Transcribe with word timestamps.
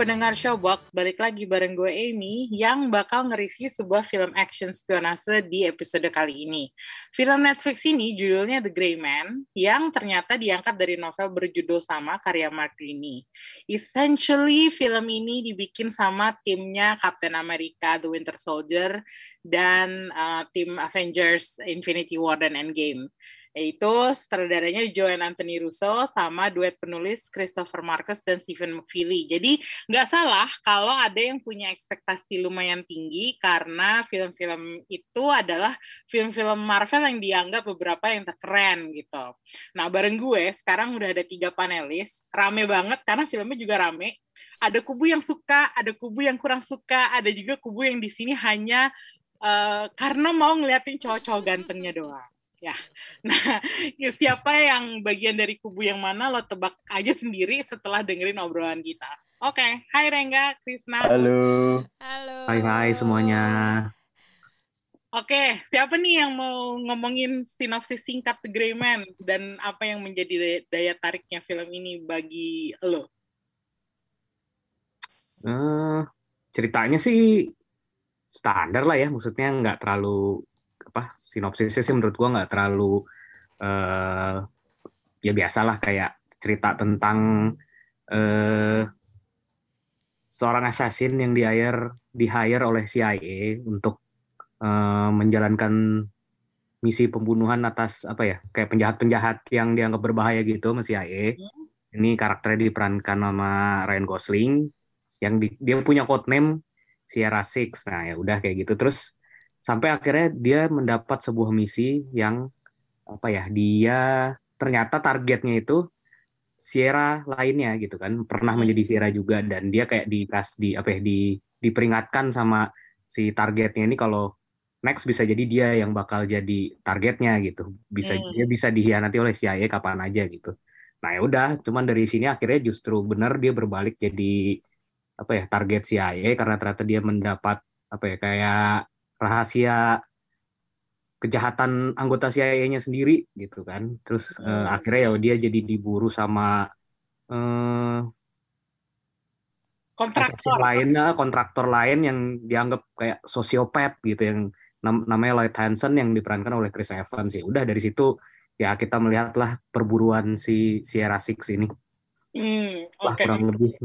Pendengar 0.00 0.32
Showbox, 0.32 0.88
balik 0.96 1.20
lagi 1.20 1.44
bareng 1.44 1.76
gue 1.76 1.92
Amy 1.92 2.48
yang 2.56 2.88
bakal 2.88 3.28
nge-review 3.28 3.68
sebuah 3.68 4.00
film 4.00 4.32
action 4.32 4.72
spionase 4.72 5.44
di 5.44 5.68
episode 5.68 6.08
kali 6.08 6.48
ini. 6.48 6.72
Film 7.12 7.44
Netflix 7.44 7.84
ini 7.84 8.16
judulnya 8.16 8.64
The 8.64 8.72
Gray 8.72 8.96
Man 8.96 9.44
yang 9.52 9.92
ternyata 9.92 10.40
diangkat 10.40 10.72
dari 10.80 10.96
novel 10.96 11.28
berjudul 11.36 11.84
sama 11.84 12.16
karya 12.16 12.48
Mark 12.48 12.80
Greaney. 12.80 13.28
Essentially 13.68 14.72
film 14.72 15.04
ini 15.04 15.44
dibikin 15.52 15.92
sama 15.92 16.32
timnya 16.48 16.96
Captain 16.96 17.36
America, 17.36 18.00
The 18.00 18.08
Winter 18.08 18.40
Soldier, 18.40 19.04
dan 19.44 20.08
uh, 20.16 20.48
tim 20.56 20.80
Avengers 20.80 21.60
Infinity 21.68 22.16
War 22.16 22.40
dan 22.40 22.56
Endgame 22.56 23.12
yaitu 23.50 23.90
sutradaranya 24.14 24.86
Joanne 24.94 25.26
Anthony 25.26 25.58
Russo 25.58 26.06
sama 26.14 26.48
duet 26.54 26.78
penulis 26.78 27.26
Christopher 27.26 27.82
Marcus 27.82 28.22
dan 28.22 28.38
Stephen 28.38 28.78
McFeely. 28.78 29.26
Jadi 29.26 29.58
nggak 29.90 30.06
salah 30.06 30.46
kalau 30.62 30.94
ada 30.94 31.18
yang 31.18 31.42
punya 31.42 31.74
ekspektasi 31.74 32.42
lumayan 32.42 32.86
tinggi 32.86 33.34
karena 33.42 34.06
film-film 34.06 34.86
itu 34.86 35.24
adalah 35.26 35.74
film-film 36.06 36.62
Marvel 36.62 37.02
yang 37.10 37.18
dianggap 37.18 37.62
beberapa 37.66 38.06
yang 38.14 38.22
terkeren 38.22 38.94
gitu. 38.94 39.34
Nah 39.74 39.86
bareng 39.90 40.14
gue 40.14 40.54
sekarang 40.54 40.94
udah 40.94 41.10
ada 41.10 41.26
tiga 41.26 41.50
panelis, 41.50 42.22
rame 42.30 42.70
banget 42.70 43.02
karena 43.02 43.26
filmnya 43.26 43.58
juga 43.58 43.82
rame. 43.82 44.18
Ada 44.62 44.80
kubu 44.80 45.10
yang 45.10 45.20
suka, 45.20 45.74
ada 45.74 45.90
kubu 45.90 46.24
yang 46.24 46.38
kurang 46.38 46.62
suka, 46.62 47.12
ada 47.12 47.28
juga 47.34 47.58
kubu 47.58 47.84
yang 47.84 47.98
di 47.98 48.08
sini 48.12 48.32
hanya 48.36 48.88
uh, 49.42 49.90
karena 49.96 50.30
mau 50.30 50.54
ngeliatin 50.54 51.00
cowok-cowok 51.00 51.42
gantengnya 51.42 51.92
doang. 51.92 52.30
Ya, 52.60 52.76
nah 53.26 53.64
siapa 54.12 54.52
yang 54.52 55.00
bagian 55.00 55.32
dari 55.32 55.56
kubu 55.56 55.80
yang 55.80 55.96
mana 55.96 56.28
lo 56.28 56.44
tebak 56.44 56.76
aja 56.92 57.16
sendiri 57.16 57.64
setelah 57.64 58.04
dengerin 58.04 58.36
obrolan 58.36 58.84
kita. 58.84 59.08
Oke, 59.40 59.64
okay. 59.64 59.70
hai 59.96 60.12
Rengga, 60.12 60.52
Krisna. 60.60 61.08
Halo. 61.08 61.80
Halo. 61.96 62.38
Hai 62.44 62.60
hai 62.60 62.92
semuanya. 62.92 63.44
Oke, 65.10 65.32
okay. 65.32 65.48
siapa 65.72 65.96
nih 65.96 66.20
yang 66.20 66.36
mau 66.36 66.76
ngomongin 66.76 67.48
sinopsis 67.48 68.04
singkat 68.04 68.36
The 68.44 68.52
Grey 68.52 68.76
Man 68.76 69.08
dan 69.16 69.56
apa 69.64 69.88
yang 69.88 70.04
menjadi 70.04 70.36
daya, 70.36 70.60
daya 70.68 70.94
tariknya 71.00 71.40
film 71.40 71.66
ini 71.72 72.04
bagi 72.04 72.76
lo? 72.84 73.08
Uh, 75.40 76.04
ceritanya 76.52 77.00
sih 77.00 77.48
standar 78.28 78.84
lah 78.84 79.00
ya, 79.00 79.08
maksudnya 79.08 79.48
nggak 79.48 79.80
terlalu 79.80 80.44
apa 80.90 81.14
sinopsisnya 81.30 81.86
sih 81.86 81.94
menurut 81.94 82.14
gua 82.18 82.28
nggak 82.34 82.50
terlalu 82.50 83.06
uh, 83.62 84.42
ya 85.22 85.32
biasalah 85.32 85.78
kayak 85.78 86.18
cerita 86.40 86.74
tentang 86.74 87.18
uh, 88.10 88.82
seorang 90.30 90.64
assassin 90.66 91.18
yang 91.20 91.36
di 91.36 91.42
hire 91.46 92.00
di 92.10 92.26
hire 92.26 92.64
oleh 92.66 92.86
CIA 92.86 93.62
untuk 93.62 94.02
uh, 94.62 95.10
menjalankan 95.14 96.02
misi 96.80 97.12
pembunuhan 97.12 97.60
atas 97.68 98.08
apa 98.08 98.22
ya 98.24 98.36
kayak 98.56 98.72
penjahat-penjahat 98.72 99.44
yang 99.52 99.76
dianggap 99.76 100.00
berbahaya 100.00 100.40
gitu 100.42 100.72
sama 100.72 100.82
CIA. 100.82 101.36
Ini 101.90 102.14
karakternya 102.14 102.70
diperankan 102.70 103.18
sama 103.18 103.82
Ryan 103.84 104.06
Gosling 104.06 104.52
yang 105.20 105.42
di, 105.42 105.58
dia 105.58 105.76
punya 105.82 106.06
code 106.06 106.30
name 106.30 106.64
Sierra 107.04 107.42
Six. 107.44 107.84
Nah 107.90 108.08
ya 108.08 108.14
udah 108.16 108.40
kayak 108.40 108.64
gitu 108.64 108.78
terus 108.78 109.12
sampai 109.60 109.92
akhirnya 109.92 110.32
dia 110.32 110.60
mendapat 110.72 111.20
sebuah 111.20 111.52
misi 111.52 112.08
yang 112.16 112.48
apa 113.04 113.28
ya 113.28 113.44
dia 113.52 114.00
ternyata 114.56 115.04
targetnya 115.04 115.60
itu 115.60 115.84
Sierra 116.60 117.24
lainnya 117.24 117.76
gitu 117.80 117.96
kan 117.96 118.24
pernah 118.28 118.52
hmm. 118.52 118.60
menjadi 118.64 118.82
Sierra 118.84 119.08
juga 119.08 119.40
dan 119.40 119.72
dia 119.72 119.88
kayak 119.88 120.08
dikas 120.08 120.56
di 120.60 120.76
apa 120.76 120.96
ya 120.96 121.00
di 121.00 121.36
diperingatkan 121.60 122.32
sama 122.32 122.68
si 123.04 123.32
targetnya 123.32 123.88
ini 123.88 123.96
kalau 123.96 124.32
next 124.80 125.04
bisa 125.04 125.24
jadi 125.24 125.44
dia 125.44 125.68
yang 125.76 125.92
bakal 125.92 126.24
jadi 126.24 126.76
targetnya 126.80 127.40
gitu 127.44 127.72
bisa 127.88 128.16
hmm. 128.16 128.32
dia 128.32 128.44
bisa 128.48 128.68
dihianati 128.68 129.16
oleh 129.20 129.32
CIA 129.36 129.68
kapan 129.68 130.04
aja 130.04 130.24
gitu 130.28 130.56
nah 131.00 131.16
ya 131.16 131.20
udah 131.24 131.48
cuman 131.64 131.88
dari 131.88 132.04
sini 132.04 132.28
akhirnya 132.28 132.60
justru 132.72 133.00
benar 133.00 133.40
dia 133.40 133.56
berbalik 133.56 133.96
jadi 133.96 134.60
apa 135.16 135.32
ya 135.36 135.44
target 135.48 135.82
CIA 135.88 136.36
karena 136.36 136.56
ternyata 136.60 136.84
dia 136.84 137.00
mendapat 137.00 137.60
apa 137.88 138.04
ya 138.04 138.16
kayak 138.20 138.89
rahasia 139.20 140.00
kejahatan 141.20 141.92
anggota 142.00 142.32
CIA-nya 142.32 142.80
sendiri 142.80 143.28
gitu 143.36 143.62
kan. 143.62 144.00
Terus 144.02 144.40
hmm. 144.40 144.48
uh, 144.48 144.66
akhirnya 144.72 145.00
ya 145.06 145.10
dia 145.20 145.34
jadi 145.36 145.60
diburu 145.60 146.08
sama 146.08 146.64
uh, 147.28 148.00
kontraktor 149.92 150.56
lainnya, 150.56 151.12
kontraktor 151.12 151.66
lain 151.68 151.98
yang 152.00 152.18
dianggap 152.40 152.88
kayak 152.96 153.20
sosiopat 153.28 154.00
gitu 154.00 154.22
yang 154.24 154.40
nam 154.80 155.04
namanya 155.04 155.44
Lloyd 155.44 155.52
Hansen 155.52 156.00
yang 156.00 156.16
diperankan 156.16 156.56
oleh 156.56 156.72
Chris 156.72 156.88
Evans 156.88 157.36
sih. 157.36 157.44
Udah 157.44 157.68
dari 157.68 157.84
situ 157.84 158.16
ya 158.56 158.72
kita 158.80 158.96
melihatlah 158.96 159.60
perburuan 159.68 160.40
si 160.40 160.80
Sierra 160.88 161.20
Six 161.20 161.52
ini. 161.52 161.68
Hmm, 162.32 162.88
okay. 162.96 163.28
kurang 163.28 163.52
lebih. 163.52 163.76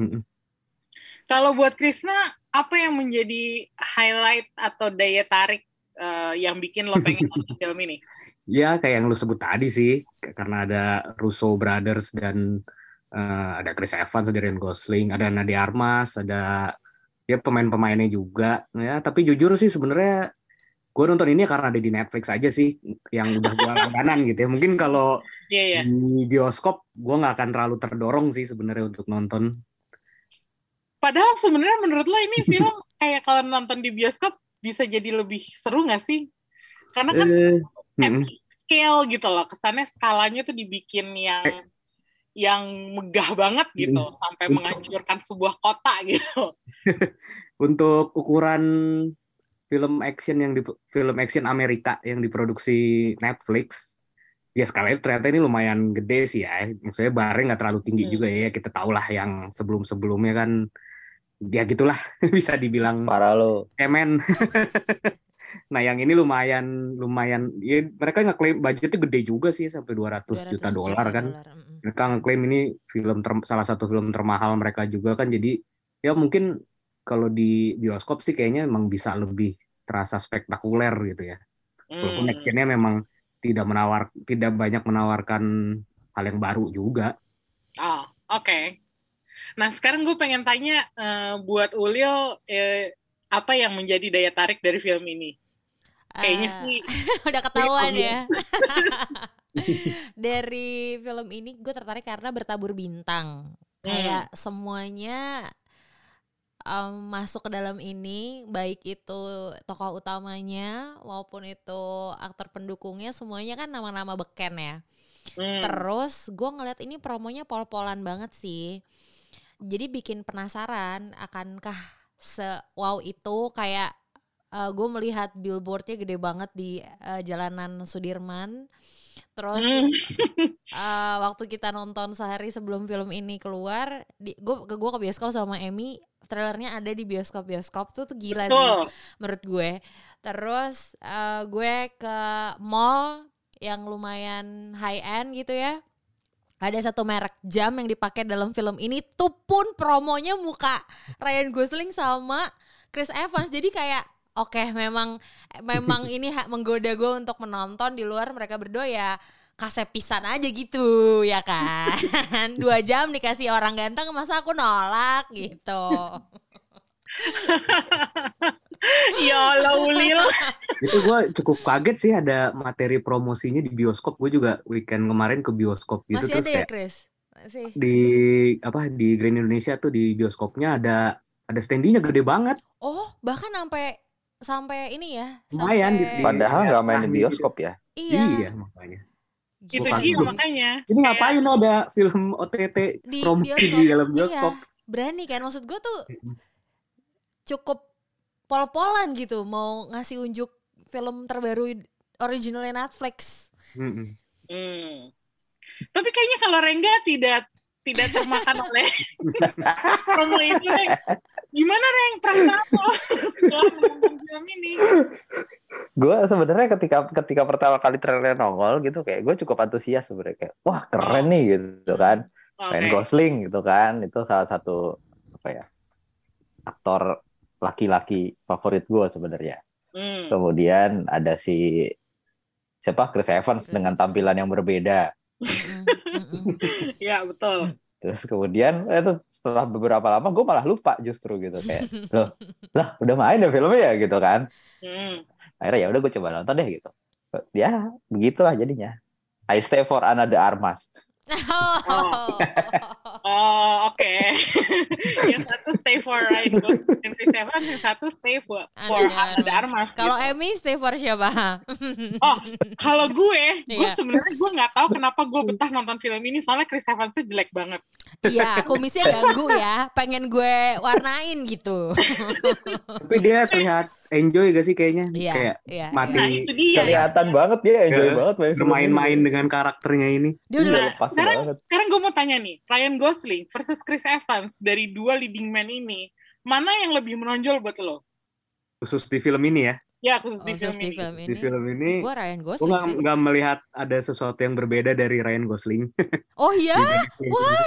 Kalau 1.25 1.57
buat 1.57 1.75
Krisna 1.75 2.37
apa 2.55 2.75
yang 2.79 2.95
menjadi 2.95 3.67
highlight 3.75 4.47
atau 4.55 4.87
daya 4.87 5.27
tarik 5.27 5.67
uh, 5.99 6.31
yang 6.31 6.63
bikin 6.63 6.87
lo 6.87 6.95
pengen 7.03 7.27
nonton 7.27 7.55
film 7.59 7.77
ini? 7.83 7.99
Ya 8.47 8.79
kayak 8.79 9.03
yang 9.03 9.05
lo 9.11 9.15
sebut 9.17 9.35
tadi 9.35 9.67
sih, 9.67 9.99
karena 10.23 10.63
ada 10.63 10.83
Russo 11.19 11.59
Brothers 11.59 12.15
dan 12.15 12.63
uh, 13.11 13.51
ada 13.59 13.75
Chris 13.75 13.91
Evans, 13.91 14.31
ada 14.31 14.39
Ryan 14.39 14.61
Gosling, 14.61 15.11
ada 15.11 15.27
Nadia 15.27 15.67
Armas, 15.67 16.15
ada 16.15 16.71
ya 17.27 17.37
pemain-pemainnya 17.41 18.07
juga. 18.07 18.63
Ya 18.71 19.03
tapi 19.03 19.27
jujur 19.27 19.51
sih 19.59 19.67
sebenarnya 19.67 20.31
gue 20.95 21.05
nonton 21.11 21.27
ini 21.27 21.43
karena 21.43 21.75
ada 21.75 21.81
di 21.81 21.91
Netflix 21.91 22.31
aja 22.31 22.47
sih, 22.47 22.79
yang 23.11 23.43
udah 23.43 23.51
gue 23.51 23.71
langganan 23.83 24.23
gitu 24.23 24.47
ya. 24.47 24.49
Mungkin 24.49 24.79
kalau 24.79 25.19
yeah, 25.51 25.81
yeah. 25.81 25.83
di 25.83 26.23
bioskop 26.23 26.87
gue 26.95 27.15
nggak 27.19 27.35
akan 27.35 27.49
terlalu 27.51 27.75
terdorong 27.83 28.27
sih 28.31 28.47
sebenarnya 28.47 28.95
untuk 28.95 29.09
nonton. 29.11 29.59
Padahal 31.05 31.37
sebenarnya 31.37 31.77
menurut 31.85 32.09
lo 32.09 32.17
ini 32.17 32.41
film 32.49 32.81
kayak 32.97 33.21
kalau 33.21 33.45
nonton 33.45 33.77
di 33.85 33.93
bioskop 33.93 34.41
bisa 34.57 34.89
jadi 34.89 35.13
lebih 35.13 35.45
seru 35.61 35.85
nggak 35.85 36.01
sih? 36.01 36.25
Karena 36.97 37.13
kan 37.13 37.29
uh, 37.29 37.61
epic 38.01 38.41
scale 38.49 39.05
gitu 39.13 39.29
loh, 39.29 39.45
kesannya 39.45 39.85
skalanya 39.85 40.41
tuh 40.41 40.57
dibikin 40.57 41.13
yang 41.13 41.45
eh. 41.45 41.61
yang 42.33 42.65
megah 42.97 43.37
banget 43.37 43.69
gitu, 43.77 44.01
hmm. 44.01 44.17
sampai 44.17 44.45
Untuk... 44.49 44.55
menghancurkan 44.57 45.17
sebuah 45.21 45.53
kota 45.61 45.93
gitu. 46.09 46.57
Untuk 47.69 48.17
ukuran 48.17 48.65
film 49.69 50.01
action 50.01 50.41
yang 50.41 50.57
di 50.57 50.65
film 50.89 51.15
action 51.21 51.45
Amerika 51.45 52.01
yang 52.01 52.17
diproduksi 52.17 53.13
Netflix, 53.21 53.93
ya 54.57 54.65
sekali 54.65 54.97
ternyata 54.97 55.29
ini 55.29 55.37
lumayan 55.37 55.93
gede 55.93 56.25
sih 56.25 56.41
ya. 56.49 56.65
Maksudnya 56.65 57.13
bareng 57.13 57.53
nggak 57.53 57.61
terlalu 57.61 57.79
tinggi 57.85 58.09
hmm. 58.09 58.13
juga 58.17 58.25
ya. 58.25 58.49
Kita 58.49 58.73
tahu 58.73 58.89
lah 58.89 59.05
yang 59.13 59.53
sebelum-sebelumnya 59.53 60.33
kan 60.33 60.51
ya 61.51 61.63
gitulah 61.67 61.97
bisa 62.37 62.55
dibilang 62.55 63.05
parah 63.05 63.33
lo 63.37 63.69
emen 63.77 64.19
nah 65.73 65.79
yang 65.79 66.01
ini 66.03 66.11
lumayan 66.11 66.97
lumayan 66.99 67.53
ya 67.63 67.85
mereka 67.87 68.25
ngeklaim 68.25 68.59
budgetnya 68.59 68.99
gede 69.07 69.19
juga 69.23 69.49
sih 69.55 69.71
sampai 69.71 69.95
200, 69.95 70.27
200 70.27 70.51
juta 70.51 70.69
dolar 70.73 71.07
kan 71.15 71.25
dolar. 71.31 71.47
mereka 71.79 72.03
ngeklaim 72.11 72.41
ini 72.51 72.59
film 72.89 73.23
ter, 73.23 73.31
salah 73.47 73.63
satu 73.63 73.87
film 73.87 74.11
termahal 74.11 74.59
mereka 74.59 74.83
juga 74.83 75.15
kan 75.15 75.31
jadi 75.31 75.61
ya 76.03 76.11
mungkin 76.11 76.59
kalau 77.05 77.29
di 77.31 77.77
bioskop 77.77 78.19
sih 78.25 78.33
kayaknya 78.35 78.67
emang 78.67 78.89
bisa 78.91 79.13
lebih 79.15 79.55
terasa 79.85 80.17
spektakuler 80.17 80.91
gitu 81.13 81.23
ya 81.33 81.37
walaupun 81.87 82.25
hmm. 82.25 82.33
actionnya 82.33 82.65
memang 82.65 83.05
tidak 83.39 83.65
menawar 83.69 84.09
tidak 84.25 84.51
banyak 84.57 84.81
menawarkan 84.81 85.43
hal 86.17 86.23
yang 86.25 86.39
baru 86.41 86.65
juga 86.73 87.15
oh 87.77 88.03
oke 88.33 88.43
okay. 88.43 88.84
Nah, 89.53 89.69
sekarang 89.77 90.01
gue 90.01 90.17
pengen 90.17 90.41
tanya 90.41 90.89
uh, 90.97 91.37
buat 91.45 91.77
Ulil 91.77 92.41
eh, 92.49 92.97
apa 93.29 93.53
yang 93.53 93.77
menjadi 93.77 94.09
daya 94.09 94.31
tarik 94.33 94.59
dari 94.65 94.81
film 94.81 95.05
ini? 95.05 95.37
Kayaknya 96.15 96.49
uh, 96.49 96.55
sih 96.63 96.77
udah 97.29 97.41
ketahuan 97.43 97.93
ya. 97.93 98.19
dari 100.25 100.99
film 100.99 101.27
ini 101.31 101.59
gue 101.59 101.73
tertarik 101.75 102.03
karena 102.07 102.31
bertabur 102.31 102.71
bintang. 102.71 103.55
Hmm. 103.83 103.85
Kayak 103.85 104.25
semuanya 104.33 105.51
um, 106.65 107.13
masuk 107.13 107.45
ke 107.45 107.49
dalam 107.53 107.77
ini, 107.77 108.43
baik 108.49 108.81
itu 108.83 109.21
tokoh 109.67 109.99
utamanya 109.99 110.97
maupun 111.05 111.45
itu 111.45 111.83
aktor 112.17 112.49
pendukungnya, 112.49 113.13
semuanya 113.13 113.55
kan 113.59 113.69
nama-nama 113.69 114.17
beken 114.17 114.55
ya. 114.57 114.75
Hmm. 115.35 115.61
Terus 115.61 116.29
gue 116.31 116.49
ngeliat 116.49 116.79
ini 116.81 116.95
promonya 116.97 117.43
pol-polan 117.43 118.01
banget 118.01 118.33
sih. 118.33 118.81
Jadi 119.59 119.85
bikin 119.87 120.27
penasaran 120.27 121.15
akankah 121.15 121.77
se 122.15 122.45
wow 122.75 122.99
itu 123.03 123.51
kayak 123.55 123.93
gue 124.55 124.87
melihat 124.87 125.35
billboardnya 125.35 125.99
gede 125.99 126.15
banget 126.15 126.47
di 126.55 126.79
eh, 126.79 127.21
jalanan 127.27 127.83
Sudirman. 127.83 128.71
Terus 129.35 129.67
Hmm. 129.67 129.91
eh, 130.79 131.17
waktu 131.19 131.43
kita 131.51 131.75
nonton 131.75 132.15
sehari 132.15 132.51
sebelum 132.55 132.87
film 132.87 133.11
ini 133.11 133.35
keluar, 133.35 134.07
gue 134.19 134.55
gue 134.63 134.91
ke 134.95 134.99
bioskop 135.03 135.35
sama 135.35 135.59
Emmy, 135.59 135.99
trailernya 136.31 136.79
ada 136.79 136.91
di 136.95 137.03
bioskop-bioskop 137.03 137.91
tuh 137.91 138.07
tuh 138.07 138.17
gila 138.17 138.47
sih 138.47 138.55
Betul. 138.55 138.85
menurut 139.19 139.43
gue. 139.43 139.71
Terus 140.23 140.95
eh, 141.03 141.41
gue 141.51 141.73
ke 141.99 142.19
mall 142.63 143.27
yang 143.59 143.83
lumayan 143.87 144.71
high 144.79 145.03
end 145.03 145.35
gitu 145.35 145.51
ya. 145.51 145.83
Ada 146.55 146.91
satu 146.91 147.03
merek 147.03 147.35
jam 147.43 147.75
yang 147.75 147.87
dipakai 147.91 148.23
dalam 148.23 148.55
film 148.55 148.79
ini 148.79 149.03
tuh 149.03 149.31
pun 149.43 149.75
promonya 149.75 150.39
muka 150.39 150.79
Ryan 151.19 151.51
Gosling 151.51 151.91
sama 151.91 152.47
Chris 152.95 153.11
Evans. 153.11 153.51
Jadi 153.51 153.75
kayak 153.75 154.07
oke 154.39 154.71
memang 154.71 155.19
memang 155.63 156.07
ini 156.15 156.31
menggoda 156.47 156.95
gue 156.95 157.11
untuk 157.19 157.35
menonton 157.43 157.99
di 157.99 158.07
luar 158.07 158.31
mereka 158.31 158.55
berdua 158.55 158.87
ya 158.87 159.19
kasepisan 159.55 160.23
aja 160.27 160.47
gitu 160.51 161.23
ya 161.23 161.39
kan. 161.39 161.95
Dua 162.61 162.83
jam 162.83 163.11
dikasih 163.11 163.51
orang 163.51 163.75
ganteng 163.75 164.11
masa 164.11 164.43
aku 164.43 164.51
nolak 164.51 165.31
gitu. 165.31 165.87
ya 169.21 169.37
Allah 169.53 169.73
Ulil. 169.77 170.19
Itu 170.77 170.97
gue 171.01 171.19
cukup 171.33 171.57
kaget 171.61 171.95
sih 171.95 172.11
ada 172.11 172.51
materi 172.51 172.97
promosinya 172.97 173.59
di 173.59 173.69
bioskop. 173.69 174.15
Gue 174.15 174.29
juga 174.29 174.59
weekend 174.63 175.05
kemarin 175.05 175.39
ke 175.39 175.49
bioskop 175.49 176.03
gitu 176.05 176.19
Masih 176.19 176.31
terus 176.31 176.41
ada 176.41 176.49
ya 176.49 176.55
kayak 176.57 176.69
Chris? 176.69 176.95
Masih. 177.35 177.67
di 177.71 177.97
apa 178.59 178.87
di 178.87 179.15
Grand 179.15 179.35
Indonesia 179.35 179.75
tuh 179.75 179.89
di 179.89 180.13
bioskopnya 180.13 180.75
ada 180.75 180.97
ada 181.45 181.59
standinya 181.59 181.99
gede 181.99 182.21
banget. 182.21 182.57
Oh, 182.79 183.11
bahkan 183.19 183.49
sampai 183.49 183.99
sampai 184.35 184.79
ini 184.91 185.15
ya. 185.15 185.43
Lumayan 185.49 185.93
sampai- 185.93 185.99
di- 186.11 186.23
Padahal 186.23 186.59
Iya, 186.59 186.69
nggak 186.71 186.83
main 186.83 186.97
di 186.97 187.05
gitu. 187.05 187.15
bioskop 187.17 187.53
ya. 187.57 187.71
Iya. 187.93 188.21
Iya 188.35 188.49
makanya. 188.51 188.99
Itu 189.65 189.81
Bukan 189.81 189.97
dia 189.97 190.05
film. 190.13 190.25
makanya. 190.27 190.69
Ini 190.85 190.99
ngapain 191.01 191.41
ada 191.43 191.73
film 191.89 192.23
OTT 192.33 192.77
Di 193.01 193.19
promosi 193.19 193.49
bioskop. 193.51 193.75
di 193.75 193.85
dalam 193.85 194.07
bioskop? 194.09 194.53
Iya, 194.53 194.83
berani 194.85 195.23
kan 195.25 195.39
maksud 195.41 195.63
gue 195.63 195.79
tuh 195.79 195.99
cukup 197.45 197.79
pol-polan 198.45 199.17
gitu 199.17 199.41
mau 199.45 199.89
ngasih 199.89 200.21
unjuk 200.21 200.49
film 200.89 201.25
terbaru 201.25 201.81
originalnya 202.21 202.85
Netflix. 202.85 203.49
Hmm. 203.75 204.15
Tapi 205.91 206.09
kayaknya 206.13 206.37
kalau 206.39 206.59
Rengga 206.63 206.93
tidak 207.03 207.49
tidak 207.85 208.09
termakan 208.17 208.65
oleh 208.65 208.89
promo 210.09 210.41
itu, 210.41 210.65
Reng. 210.65 210.89
Gimana 211.53 211.85
Reng 211.85 212.13
perasaan 212.17 212.65
lo 212.73 212.89
setelah 213.29 213.65
menonton 213.77 214.13
film 214.17 214.45
ini? 214.57 214.71
Gue 215.93 216.17
sebenarnya 216.25 216.67
ketika 216.75 217.05
ketika 217.13 217.43
pertama 217.45 217.77
kali 217.77 218.01
trailer 218.01 218.33
nongol 218.33 218.81
gitu 218.81 219.05
kayak 219.05 219.21
gue 219.21 219.35
cukup 219.45 219.69
antusias 219.69 220.09
sebenarnya 220.09 220.37
kayak 220.49 220.53
wah 220.65 220.81
keren 220.89 221.29
nih 221.29 221.43
gitu 221.55 221.93
kan. 221.95 222.25
Oke. 222.55 222.71
Ryan 222.71 222.87
Gosling 222.89 223.33
gitu 223.51 223.59
kan 223.61 223.99
itu 224.01 224.19
salah 224.23 224.47
satu 224.47 224.95
apa 225.35 225.47
ya 225.51 225.65
aktor 226.65 227.21
laki-laki 227.65 228.37
favorit 228.45 228.85
gue 228.85 229.05
sebenarnya. 229.09 229.57
Hmm. 229.89 230.29
Kemudian 230.29 231.09
ada 231.09 231.33
si 231.33 231.89
siapa 232.83 233.09
Chris 233.09 233.33
Evans 233.33 233.65
Chris 233.65 233.73
dengan 233.73 233.97
tampilan 233.97 234.37
yang 234.37 234.49
berbeda. 234.49 235.09
Ya 237.01 237.25
betul. 237.25 237.75
Terus 237.99 238.21
kemudian 238.23 238.85
eh, 238.87 239.01
itu 239.01 239.17
setelah 239.25 239.65
beberapa 239.65 240.05
lama 240.05 240.29
gue 240.29 240.45
malah 240.45 240.61
lupa 240.61 240.93
justru 241.01 241.41
gitu 241.41 241.57
kayak 241.57 241.89
loh 242.13 242.37
lah 242.71 242.93
udah 243.01 243.15
main 243.17 243.41
ya 243.41 243.49
filmnya 243.49 243.79
ya 243.81 243.91
gitu 243.97 244.17
kan. 244.21 244.47
Hmm. 244.79 245.25
Akhirnya 245.57 245.79
ya 245.81 245.87
udah 245.89 245.99
gue 246.05 246.11
coba 246.13 246.27
nonton 246.39 246.53
deh 246.55 246.67
gitu. 246.69 246.89
Ya 247.51 247.89
begitulah 248.07 248.53
jadinya. 248.55 248.95
I 249.49 249.59
stay 249.59 249.81
for 249.83 250.05
another 250.05 250.37
armas. 250.37 250.93
Oh. 251.85 252.37
Oh, 253.25 253.89
oke. 253.89 254.13
yang 255.33 255.41
satu 255.41 255.69
stay 255.81 255.97
for 255.97 256.13
Ryan 256.13 256.61
Gosling 256.61 257.01
dan 257.01 257.11
Chris 257.17 257.33
Evans, 257.33 257.65
yang 257.65 257.81
satu 257.81 258.05
stay 258.21 258.37
for, 258.37 258.61
for 258.85 259.01
Ana 259.01 259.33
Ana 259.33 259.41
de 259.41 259.49
Armas. 259.49 259.89
Kalau 259.97 260.13
gitu. 260.21 260.29
Emmy 260.29 260.49
stay 260.53 260.77
for 260.77 260.93
siapa? 260.93 261.33
Oh, 262.21 262.37
kalau 262.77 263.09
gue, 263.09 263.65
gue 263.65 263.81
Iya. 263.81 263.97
sebenarnya 263.97 264.33
gue 264.37 264.49
nggak 264.55 264.71
tahu 264.77 264.87
kenapa 264.97 265.21
gue 265.25 265.41
betah 265.53 265.69
nonton 265.73 265.97
film 265.97 266.21
ini 266.21 266.37
soalnya 266.37 266.69
Chris 266.69 266.85
Evans 266.85 267.17
jelek 267.17 267.49
banget. 267.49 267.81
Iya, 268.21 268.61
kumisnya 268.61 269.09
ganggu 269.09 269.49
ya. 269.49 269.89
Pengen 269.97 270.29
gue 270.29 270.77
warnain 270.85 271.49
gitu. 271.49 271.97
Tapi 272.85 273.15
dia 273.25 273.49
terlihat 273.49 273.89
enjoy 274.15 274.49
gak 274.49 274.63
sih 274.63 274.73
kayaknya? 274.73 275.05
Iya, 275.11 275.33
Kayak 275.33 275.55
iya. 275.65 275.87
mati 275.91 276.15
Nah 276.15 276.27
itu 276.27 276.51
dia. 276.51 276.79
Kelihatan 276.81 277.27
banget 277.29 277.59
dia 277.61 277.77
enjoy 277.85 278.07
Ya, 278.07 278.13
banget 278.15 278.35
bermain-main 278.55 279.19
dengan 279.19 279.45
karakternya 279.45 280.09
ini. 280.09 280.31
Dia 280.47 280.59
udah 280.59 280.65
Iya, 280.65 280.75
Nah, 280.75 280.87
lepas 280.89 281.09
sekarang- 281.11 281.39
banget. 281.43 281.55
Sekarang 281.61 281.85
gue 281.87 281.99
mau 281.99 282.13
tanya 282.13 282.37
nih, 282.37 282.55
Ryan 282.63 282.95
Gosling 282.95 283.43
versus 283.47 283.79
Chris 283.79 284.03
Evans 284.03 284.55
dari 284.57 284.89
dua 284.89 285.13
leading 285.15 285.51
man 285.51 285.67
ini, 285.67 286.09
mana 286.41 286.71
yang 286.79 286.91
lebih 286.91 287.15
menonjol 287.15 287.59
buat 287.59 287.75
lo? 287.77 288.01
Khusus 288.77 289.05
di 289.05 289.19
film 289.19 289.41
ini 289.43 289.67
ya. 289.67 289.75
Ya 290.05 290.21
khusus 290.21 290.37
di 290.39 290.53
khusus 290.53 290.69
film 290.69 290.77
di 290.77 290.85
ini. 290.85 290.93
film 290.93 291.13
Di 291.15 291.23
ini. 291.25 291.35
film 291.35 291.63
ini 291.67 291.91
Gue 291.99 292.13
Ryan 292.13 292.39
gue 292.39 292.45
Gosling 292.47 292.69
nggak 292.69 292.83
sih. 292.85 292.95
nggak 293.01 293.17
melihat 293.19 293.59
ada 293.73 293.97
sesuatu 293.99 294.37
yang 294.37 294.53
berbeda 294.53 294.91
dari 294.93 295.17
Ryan 295.17 295.45
Gosling. 295.45 295.83
Oh 296.37 296.53
iya, 296.53 296.77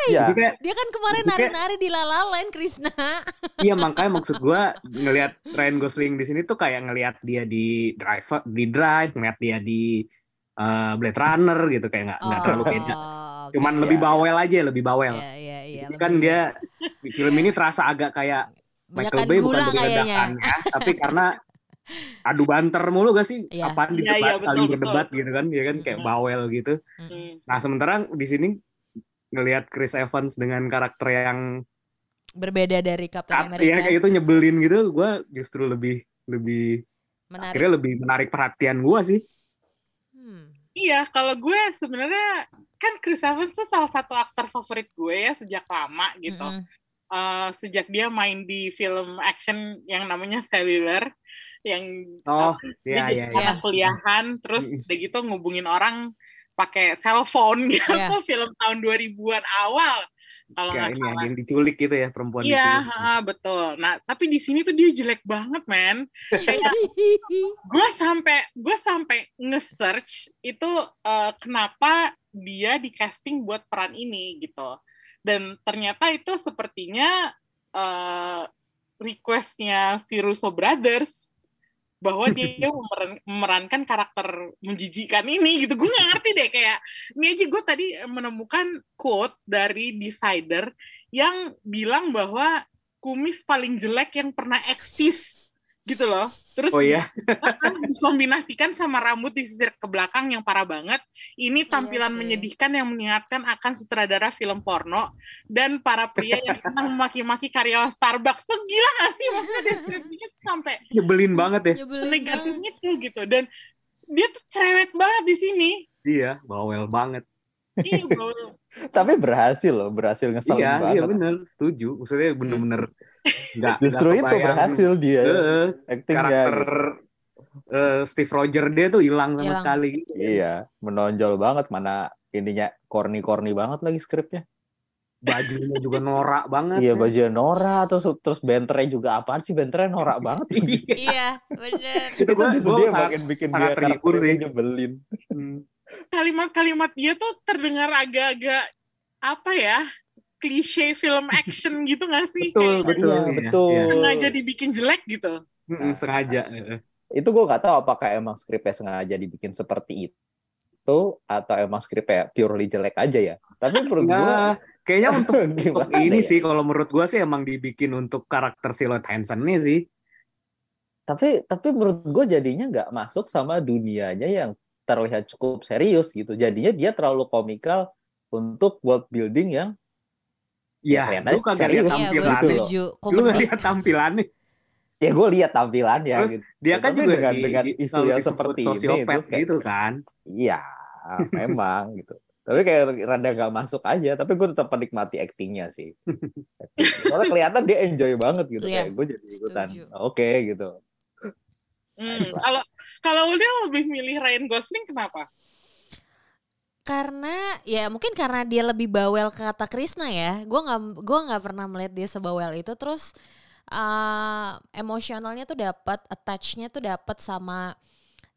Iya. 0.06 0.22
Jadi 0.22 0.32
kayak 0.36 0.54
dia 0.60 0.72
kan 0.72 0.88
kemarin 0.88 1.24
nari-nari 1.26 1.76
di 1.76 1.88
La 1.88 2.02
La 2.02 2.20
Land, 2.26 2.50
Krisna. 2.50 2.92
iya 3.64 3.74
makanya 3.74 4.10
maksud 4.14 4.38
gue 4.38 4.62
ngelihat 4.86 5.32
Ryan 5.48 5.76
Gosling 5.78 6.14
di 6.14 6.24
sini 6.24 6.40
tuh 6.42 6.54
kayak 6.54 6.86
ngelihat 6.86 7.16
dia 7.20 7.42
di 7.42 7.66
Drive, 7.94 8.28
di 8.46 8.64
Drive, 8.68 9.12
ngelihat 9.12 9.38
dia 9.38 9.56
di 9.58 10.04
uh, 10.54 10.94
Blade 10.94 11.16
Runner 11.16 11.60
gitu 11.70 11.86
kayak 11.88 12.04
nggak 12.06 12.20
nggak 12.22 12.40
terlalu 12.40 12.64
beda. 12.70 12.94
Oh. 12.94 13.48
Cuman 13.50 13.74
Iya. 13.74 13.82
lebih 13.82 13.98
bawel 13.98 14.36
aja, 14.36 14.58
lebih 14.62 14.82
bawel. 14.82 15.16
Iya, 15.16 15.32
iya, 15.34 15.58
iya. 15.64 15.80
Jadi 15.82 15.94
kan 15.96 16.12
dia 16.18 16.38
di 17.00 17.10
film 17.10 17.34
ini 17.34 17.50
terasa 17.50 17.82
agak 17.84 18.12
kayak 18.12 18.52
Michael 18.86 19.24
Bay 19.24 19.40
bukan 19.40 19.64
kayaknya. 19.66 19.82
ledakannya, 19.82 20.44
tapi 20.70 20.90
karena 20.94 21.26
adu 22.22 22.44
banter 22.44 22.82
mulu 22.88 23.10
gak 23.12 23.24
sih? 23.24 23.48
Iya. 23.48 23.72
Apaan 23.72 23.96
di 23.96 24.02
Iya, 24.02 24.12
debat, 24.12 24.20
iya, 24.20 24.34
betul, 24.36 24.46
saling 24.46 24.62
betul. 24.62 24.72
berdebat 24.76 25.06
gitu 25.10 25.30
kan, 25.32 25.46
ya 25.48 25.62
kan 25.64 25.76
kayak 25.80 25.98
Mm. 25.98 26.06
bawel 26.06 26.40
gitu. 26.50 26.72
Hmm. 26.96 27.30
Nah 27.44 27.58
sementara 27.58 27.92
di 28.04 28.26
sini 28.26 28.48
ngelihat 29.28 29.64
Chris 29.68 29.92
Evans 29.92 30.34
dengan 30.34 30.66
karakter 30.66 31.08
yang 31.10 31.40
Berbeda 32.28 32.84
dari 32.84 33.08
Captain 33.08 33.34
ya 33.34 33.44
America. 33.48 33.88
kayak 33.88 33.98
itu 33.98 34.08
nyebelin 34.12 34.56
gitu, 34.60 34.78
gue 34.92 35.10
justru 35.32 35.64
lebih 35.64 35.96
lebih 36.28 36.84
Menarik. 37.28 37.48
akhirnya 37.56 37.70
lebih 37.80 37.92
menarik 37.98 38.28
perhatian 38.28 38.78
gue 38.80 39.00
sih. 39.02 39.20
Hmm. 40.12 40.52
Iya, 40.72 41.08
kalau 41.10 41.34
gue 41.34 41.60
sebenarnya 41.74 42.46
kan 42.78 42.92
Chris 43.02 43.24
Evans 43.24 43.50
tuh 43.50 43.66
salah 43.66 43.90
satu 43.90 44.14
aktor 44.14 44.46
favorit 44.52 44.86
gue 44.92 45.16
ya 45.16 45.32
sejak 45.34 45.64
lama 45.66 46.12
gitu. 46.20 46.44
Mm-mm. 46.44 46.62
Eh, 47.08 47.48
sejak 47.56 47.88
dia 47.88 48.12
main 48.12 48.44
di 48.44 48.68
film 48.70 49.16
action 49.18 49.80
yang 49.88 50.04
namanya 50.04 50.44
Cellular, 50.44 51.08
yang 51.68 51.84
Oh, 52.24 52.56
iya 52.88 53.12
iya. 53.12 53.24
anak 53.28 53.60
iya. 53.60 53.62
kuliahan, 53.62 54.24
terus 54.40 54.64
udah 54.64 54.96
gitu 54.96 55.18
ngubungin 55.20 55.68
orang 55.68 56.16
pakai 56.56 56.96
cellphone 56.98 57.68
gitu, 57.76 57.92
Iya. 57.92 58.18
film 58.24 58.50
tahun 58.56 58.80
2000-an 58.80 59.44
awal. 59.68 59.98
Kalau 60.48 60.72
Kayak 60.72 60.96
nggak 60.96 60.96
ini 60.96 61.04
ya, 61.04 61.24
yang 61.28 61.36
diculik 61.36 61.76
gitu 61.76 61.92
ya 61.92 62.08
perempuan 62.08 62.40
Iya, 62.48 62.80
ha, 62.88 63.20
betul. 63.20 63.76
Nah, 63.76 64.00
tapi 64.00 64.32
di 64.32 64.40
sini 64.40 64.64
tuh 64.64 64.72
dia 64.72 64.88
jelek 64.96 65.20
banget, 65.20 65.60
men. 65.68 66.08
Kayak 66.32 66.72
gue 67.76 67.88
sampai 68.00 68.48
gue 68.56 68.76
sampai 68.80 69.28
nge-search 69.36 70.32
itu 70.40 70.70
eh, 71.04 71.32
kenapa 71.36 72.16
dia 72.32 72.80
di 72.80 72.88
casting 72.96 73.44
buat 73.44 73.60
peran 73.68 73.92
ini 73.92 74.40
gitu. 74.40 74.80
Dan 75.20 75.60
ternyata 75.68 76.08
itu 76.16 76.32
sepertinya 76.40 77.28
eh, 77.76 78.42
requestnya 78.96 80.00
si 80.00 80.16
Russo 80.18 80.48
Brothers 80.48 81.27
bahwa 81.98 82.30
dia 82.30 82.70
memeran- 82.70 83.22
memerankan 83.26 83.82
karakter 83.82 84.54
menjijikan 84.62 85.26
ini 85.26 85.66
gitu. 85.66 85.74
Gue 85.74 85.90
nggak 85.90 86.08
ngerti 86.14 86.30
deh 86.34 86.48
kayak 86.50 86.78
ini 87.18 87.26
aja 87.34 87.44
gue 87.46 87.62
tadi 87.62 87.86
menemukan 88.06 88.66
quote 88.94 89.36
dari 89.46 89.94
Decider 89.98 90.70
yang 91.14 91.54
bilang 91.62 92.10
bahwa 92.14 92.62
kumis 92.98 93.46
paling 93.46 93.78
jelek 93.78 94.18
yang 94.18 94.30
pernah 94.34 94.58
eksis 94.66 95.37
gitu 95.88 96.04
loh. 96.04 96.28
Terus 96.52 96.70
Oh 96.76 96.84
iya, 96.84 97.08
dikombinasikan 97.88 98.76
sama 98.76 99.00
rambut 99.00 99.32
disisir 99.32 99.72
ke 99.72 99.86
belakang 99.88 100.28
yang 100.36 100.44
parah 100.44 100.68
banget. 100.68 101.00
Ini 101.40 101.64
tampilan 101.64 102.12
sih. 102.12 102.18
menyedihkan 102.20 102.76
yang 102.76 102.86
mengingatkan 102.92 103.48
akan 103.48 103.72
sutradara 103.72 104.28
film 104.28 104.60
porno 104.60 105.16
dan 105.48 105.80
para 105.80 106.12
pria 106.12 106.36
yang 106.44 106.60
senang 106.64 106.92
memaki-maki 106.92 107.48
karyawan 107.48 107.88
Starbucks 107.96 108.44
tuh 108.44 108.60
gila 108.68 108.90
gak 109.00 109.12
sih 109.16 109.26
maksudnya 109.32 109.62
deskripsinya 109.64 110.26
tuh 110.36 110.42
sampai 110.44 110.74
nyebelin 110.92 111.32
banget 111.32 111.62
ya. 111.64 111.74
Nyebelin 111.82 112.08
negatif 112.12 112.52
banget. 112.52 112.72
itu 112.76 112.88
gitu 113.08 113.22
dan 113.24 113.42
dia 114.08 114.26
tuh 114.32 114.42
cerewet 114.52 114.90
banget 114.92 115.22
di 115.24 115.36
sini. 115.36 115.70
Iya, 116.04 116.40
bawel 116.44 116.88
banget. 116.88 117.24
Iya, 117.82 118.02
bro. 118.06 118.28
Tapi 118.90 119.12
berhasil 119.18 119.72
loh, 119.74 119.90
berhasil 119.90 120.28
ngeselin 120.30 120.60
iya 120.60 120.72
banget. 120.78 120.94
iya 120.94 121.00
bener 121.06 121.34
setuju 121.48 121.88
maksudnya 121.98 122.30
bener-bener 122.36 122.82
nggak 123.58 123.74
Justru 123.82 124.08
itu 124.14 124.34
berhasil 124.38 124.90
dia 125.00 125.22
Heeh, 125.24 125.64
actingnya. 125.88 126.42
karakter 126.44 126.56
eh, 127.72 128.00
Steve 128.06 128.30
Roger 128.30 128.64
dia 128.70 128.86
tuh 128.92 129.02
hilang 129.02 129.34
sama 129.34 129.44
Hilang. 129.44 129.58
sekali 129.64 129.90
Iya, 130.14 130.52
menonjol 130.84 131.32
banget 131.40 131.66
mana 131.74 132.12
ininya 132.30 132.68
corny-corny 132.86 133.50
banget 133.56 133.80
lagi 133.82 133.98
skripnya. 133.98 134.42
bajunya 135.18 135.82
juga 135.82 135.98
norak 135.98 136.46
banget 136.46 136.78
Iya, 136.78 136.92
ya. 136.94 137.00
baju 137.02 137.22
Nora 137.34 137.78
terus 137.90 138.04
terus 138.22 138.38
benternya 138.38 138.86
juga 138.86 139.08
apaan 139.18 139.42
sih 139.42 139.50
benternya 139.50 139.90
norak 139.90 140.22
banget. 140.22 140.46
iya 140.94 141.42
bener 141.50 142.14
itu 142.14 142.30
gua, 142.38 142.46
itu 142.54 142.62
gua 142.62 142.78
dia 142.78 142.88
sangat- 142.94 143.10
makin 143.10 143.22
bikin 143.26 143.48
sangat 143.50 143.68
dia 143.68 143.76
terhibur 143.82 144.14
sih. 144.22 144.34
nyebelin. 144.38 144.92
Hmm. 145.34 145.56
Kalimat-kalimat 146.12 146.90
dia 146.92 147.12
tuh 147.16 147.32
terdengar 147.44 147.88
agak-agak 147.92 148.64
apa 149.22 149.52
ya? 149.56 149.80
klise 150.38 150.94
film 150.94 151.26
action 151.34 151.82
gitu 151.82 152.06
gak 152.06 152.30
sih? 152.30 152.54
betul 152.54 152.86
Kayak 152.86 152.86
betul 152.86 153.10
Iya, 153.10 153.18
iya, 153.18 153.34
betul. 153.34 153.66
iya. 153.74 153.82
sengaja 153.90 154.28
dibikin 154.30 154.70
jelek 154.70 155.02
gitu. 155.10 155.32
Mm-mm, 155.66 155.92
sengaja 155.98 156.40
heeh. 156.46 156.78
Itu 157.10 157.28
gue 157.34 157.42
nggak 157.42 157.62
tahu 157.66 157.74
apakah 157.82 158.08
emang 158.14 158.36
skripnya 158.38 158.70
sengaja 158.70 159.14
dibikin 159.18 159.50
seperti 159.50 160.14
itu 160.14 160.98
atau 161.26 161.54
emang 161.58 161.82
skripnya 161.82 162.30
purely 162.30 162.70
jelek 162.70 162.94
aja 162.94 163.18
ya. 163.18 163.36
Tapi 163.58 163.82
menurut 163.82 164.06
gue 164.06 164.14
Nah, 164.14 164.54
kayaknya 164.86 165.10
untuk, 165.10 165.34
untuk 165.74 165.90
ini 165.98 166.22
ya? 166.22 166.28
sih 166.30 166.38
kalau 166.38 166.62
menurut 166.62 166.88
gua 166.88 167.04
sih 167.10 167.18
emang 167.20 167.42
dibikin 167.42 167.92
untuk 167.98 168.24
karakter 168.30 168.70
si 168.72 168.86
Lloyd 168.86 169.04
Hansen 169.04 169.42
nih 169.42 169.58
sih 169.60 169.80
tapi 171.08 171.40
tapi 171.48 171.72
menurut 171.72 172.04
gue 172.04 172.24
jadinya 172.36 172.68
nggak 172.68 172.88
masuk 172.92 173.32
sama 173.32 173.64
dunianya 173.64 174.28
yang 174.28 174.50
terlihat 174.88 175.28
cukup 175.28 175.60
serius 175.62 176.08
gitu. 176.10 176.32
Jadinya 176.32 176.72
dia 176.72 176.90
terlalu 176.90 177.28
komikal 177.28 177.92
untuk 178.28 178.80
world 178.80 179.04
building 179.08 179.48
yang 179.52 179.70
Iya, 180.78 181.04
kelihatannya 181.04 181.34
lu 181.34 181.42
kagak 181.42 181.68
lihat 181.68 181.82
gue 181.82 181.90
gitu 181.90 181.98
tampilannya. 181.98 182.30
loh. 182.30 182.38
setuju 182.38 182.82
Lu 183.04 183.18
nggak 183.20 183.38
lihat 183.38 183.58
tampilannya. 183.60 184.24
ya 184.98 185.10
gue 185.12 185.28
lihat 185.30 185.50
tampilannya 185.52 186.16
Terus 186.16 186.32
gitu. 186.32 186.44
Dia 186.58 186.70
Ya, 186.70 186.76
kan 186.76 186.90
juga 186.92 187.12
dengan- 187.12 187.34
di- 187.34 187.42
dengan 187.44 187.64
isu 187.76 188.00
yang 188.04 188.18
seperti 188.20 188.60
ini, 188.60 188.68
sosiopat 188.68 189.06
terus 189.12 189.26
kayak- 189.26 189.40
gitu 189.40 189.56
kan. 189.60 189.92
Iya, 190.24 190.60
memang 191.34 191.84
gitu. 191.94 192.14
Tapi 192.42 192.60
kayak 192.62 192.82
rada 193.04 193.28
nggak 193.28 193.52
masuk 193.52 193.82
aja. 193.84 194.10
Tapi 194.14 194.32
gue 194.34 194.48
tetap 194.48 194.66
menikmati 194.68 195.16
aktingnya 195.18 195.68
sih. 195.68 195.92
Soalnya 197.04 197.26
kelihatan 197.28 197.62
dia 197.62 197.78
enjoy 197.84 198.12
banget 198.14 198.46
gitu. 198.48 198.64
Iya, 198.64 198.86
Kayak 198.86 198.90
gue 198.90 199.04
jadi 199.08 199.26
ikutan. 199.30 199.66
Oke 199.94 200.28
gitu. 200.48 200.68
Hmm. 201.94 202.22
Kalau 202.32 202.62
kalau 203.00 203.34
udah 203.34 203.50
lebih 203.68 203.84
milih 203.86 204.18
Ryan 204.22 204.44
Gosling 204.50 204.84
kenapa? 204.86 205.30
karena 206.88 207.36
ya 207.68 207.92
mungkin 207.92 208.16
karena 208.16 208.48
dia 208.48 208.64
lebih 208.64 208.88
bawel 208.88 209.28
ke 209.28 209.44
kata 209.44 209.68
Krisna 209.68 210.08
ya 210.08 210.40
gue 210.48 210.56
nggak 210.56 211.04
gua 211.04 211.20
nggak 211.28 211.42
pernah 211.44 211.68
melihat 211.68 211.92
dia 211.92 212.08
sebawel 212.08 212.56
itu 212.56 212.72
terus 212.80 213.12
eh, 213.68 214.50
emosionalnya 214.72 215.44
tuh 215.44 215.60
dapat 215.60 216.00
attachnya 216.08 216.72
tuh 216.72 216.88
dapat 216.88 217.20
sama 217.20 217.76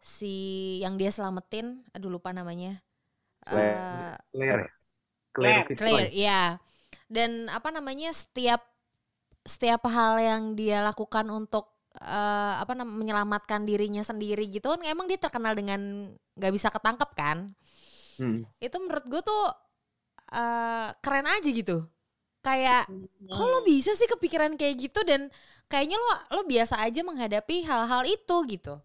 si 0.03 0.75
yang 0.83 0.99
dia 0.99 1.15
selamatin 1.15 1.79
aduh 1.95 2.11
lupa 2.11 2.35
namanya 2.35 2.83
Claire. 3.39 4.19
Claire. 4.35 4.65
Claire 5.31 5.65
Fitzroy. 5.71 5.87
Claire 5.87 6.11
iya 6.11 6.59
dan 7.07 7.47
apa 7.47 7.71
namanya 7.71 8.11
setiap 8.11 8.67
setiap 9.47 9.87
hal 9.87 10.19
yang 10.19 10.43
dia 10.59 10.83
lakukan 10.83 11.23
untuk 11.31 11.71
eh, 11.97 12.53
apa 12.61 12.71
namanya 12.71 12.95
menyelamatkan 12.97 13.65
dirinya 13.65 13.99
sendiri 14.01 14.47
gitu 14.47 14.71
kan 14.71 14.79
emang 14.85 15.09
dia 15.11 15.19
terkenal 15.19 15.51
dengan 15.51 16.11
nggak 16.37 16.53
bisa 16.53 16.67
ketangkep 16.71 17.09
kan 17.13 17.51
Hmm. 18.19 18.45
itu 18.61 18.77
menurut 18.77 19.05
gue 19.09 19.21
tuh 19.23 19.43
eh, 20.31 20.87
keren 21.01 21.25
aja 21.25 21.49
gitu 21.49 21.83
kayak 22.41 22.85
kok 23.27 23.47
lo 23.47 23.61
bisa 23.61 23.93
sih 23.93 24.05
kepikiran 24.05 24.53
kayak 24.55 24.77
gitu 24.77 25.01
dan 25.01 25.29
kayaknya 25.65 25.97
lo 25.97 26.11
lo 26.37 26.41
biasa 26.45 26.81
aja 26.81 27.01
menghadapi 27.01 27.65
hal-hal 27.65 28.05
itu 28.05 28.37
gitu 28.47 28.77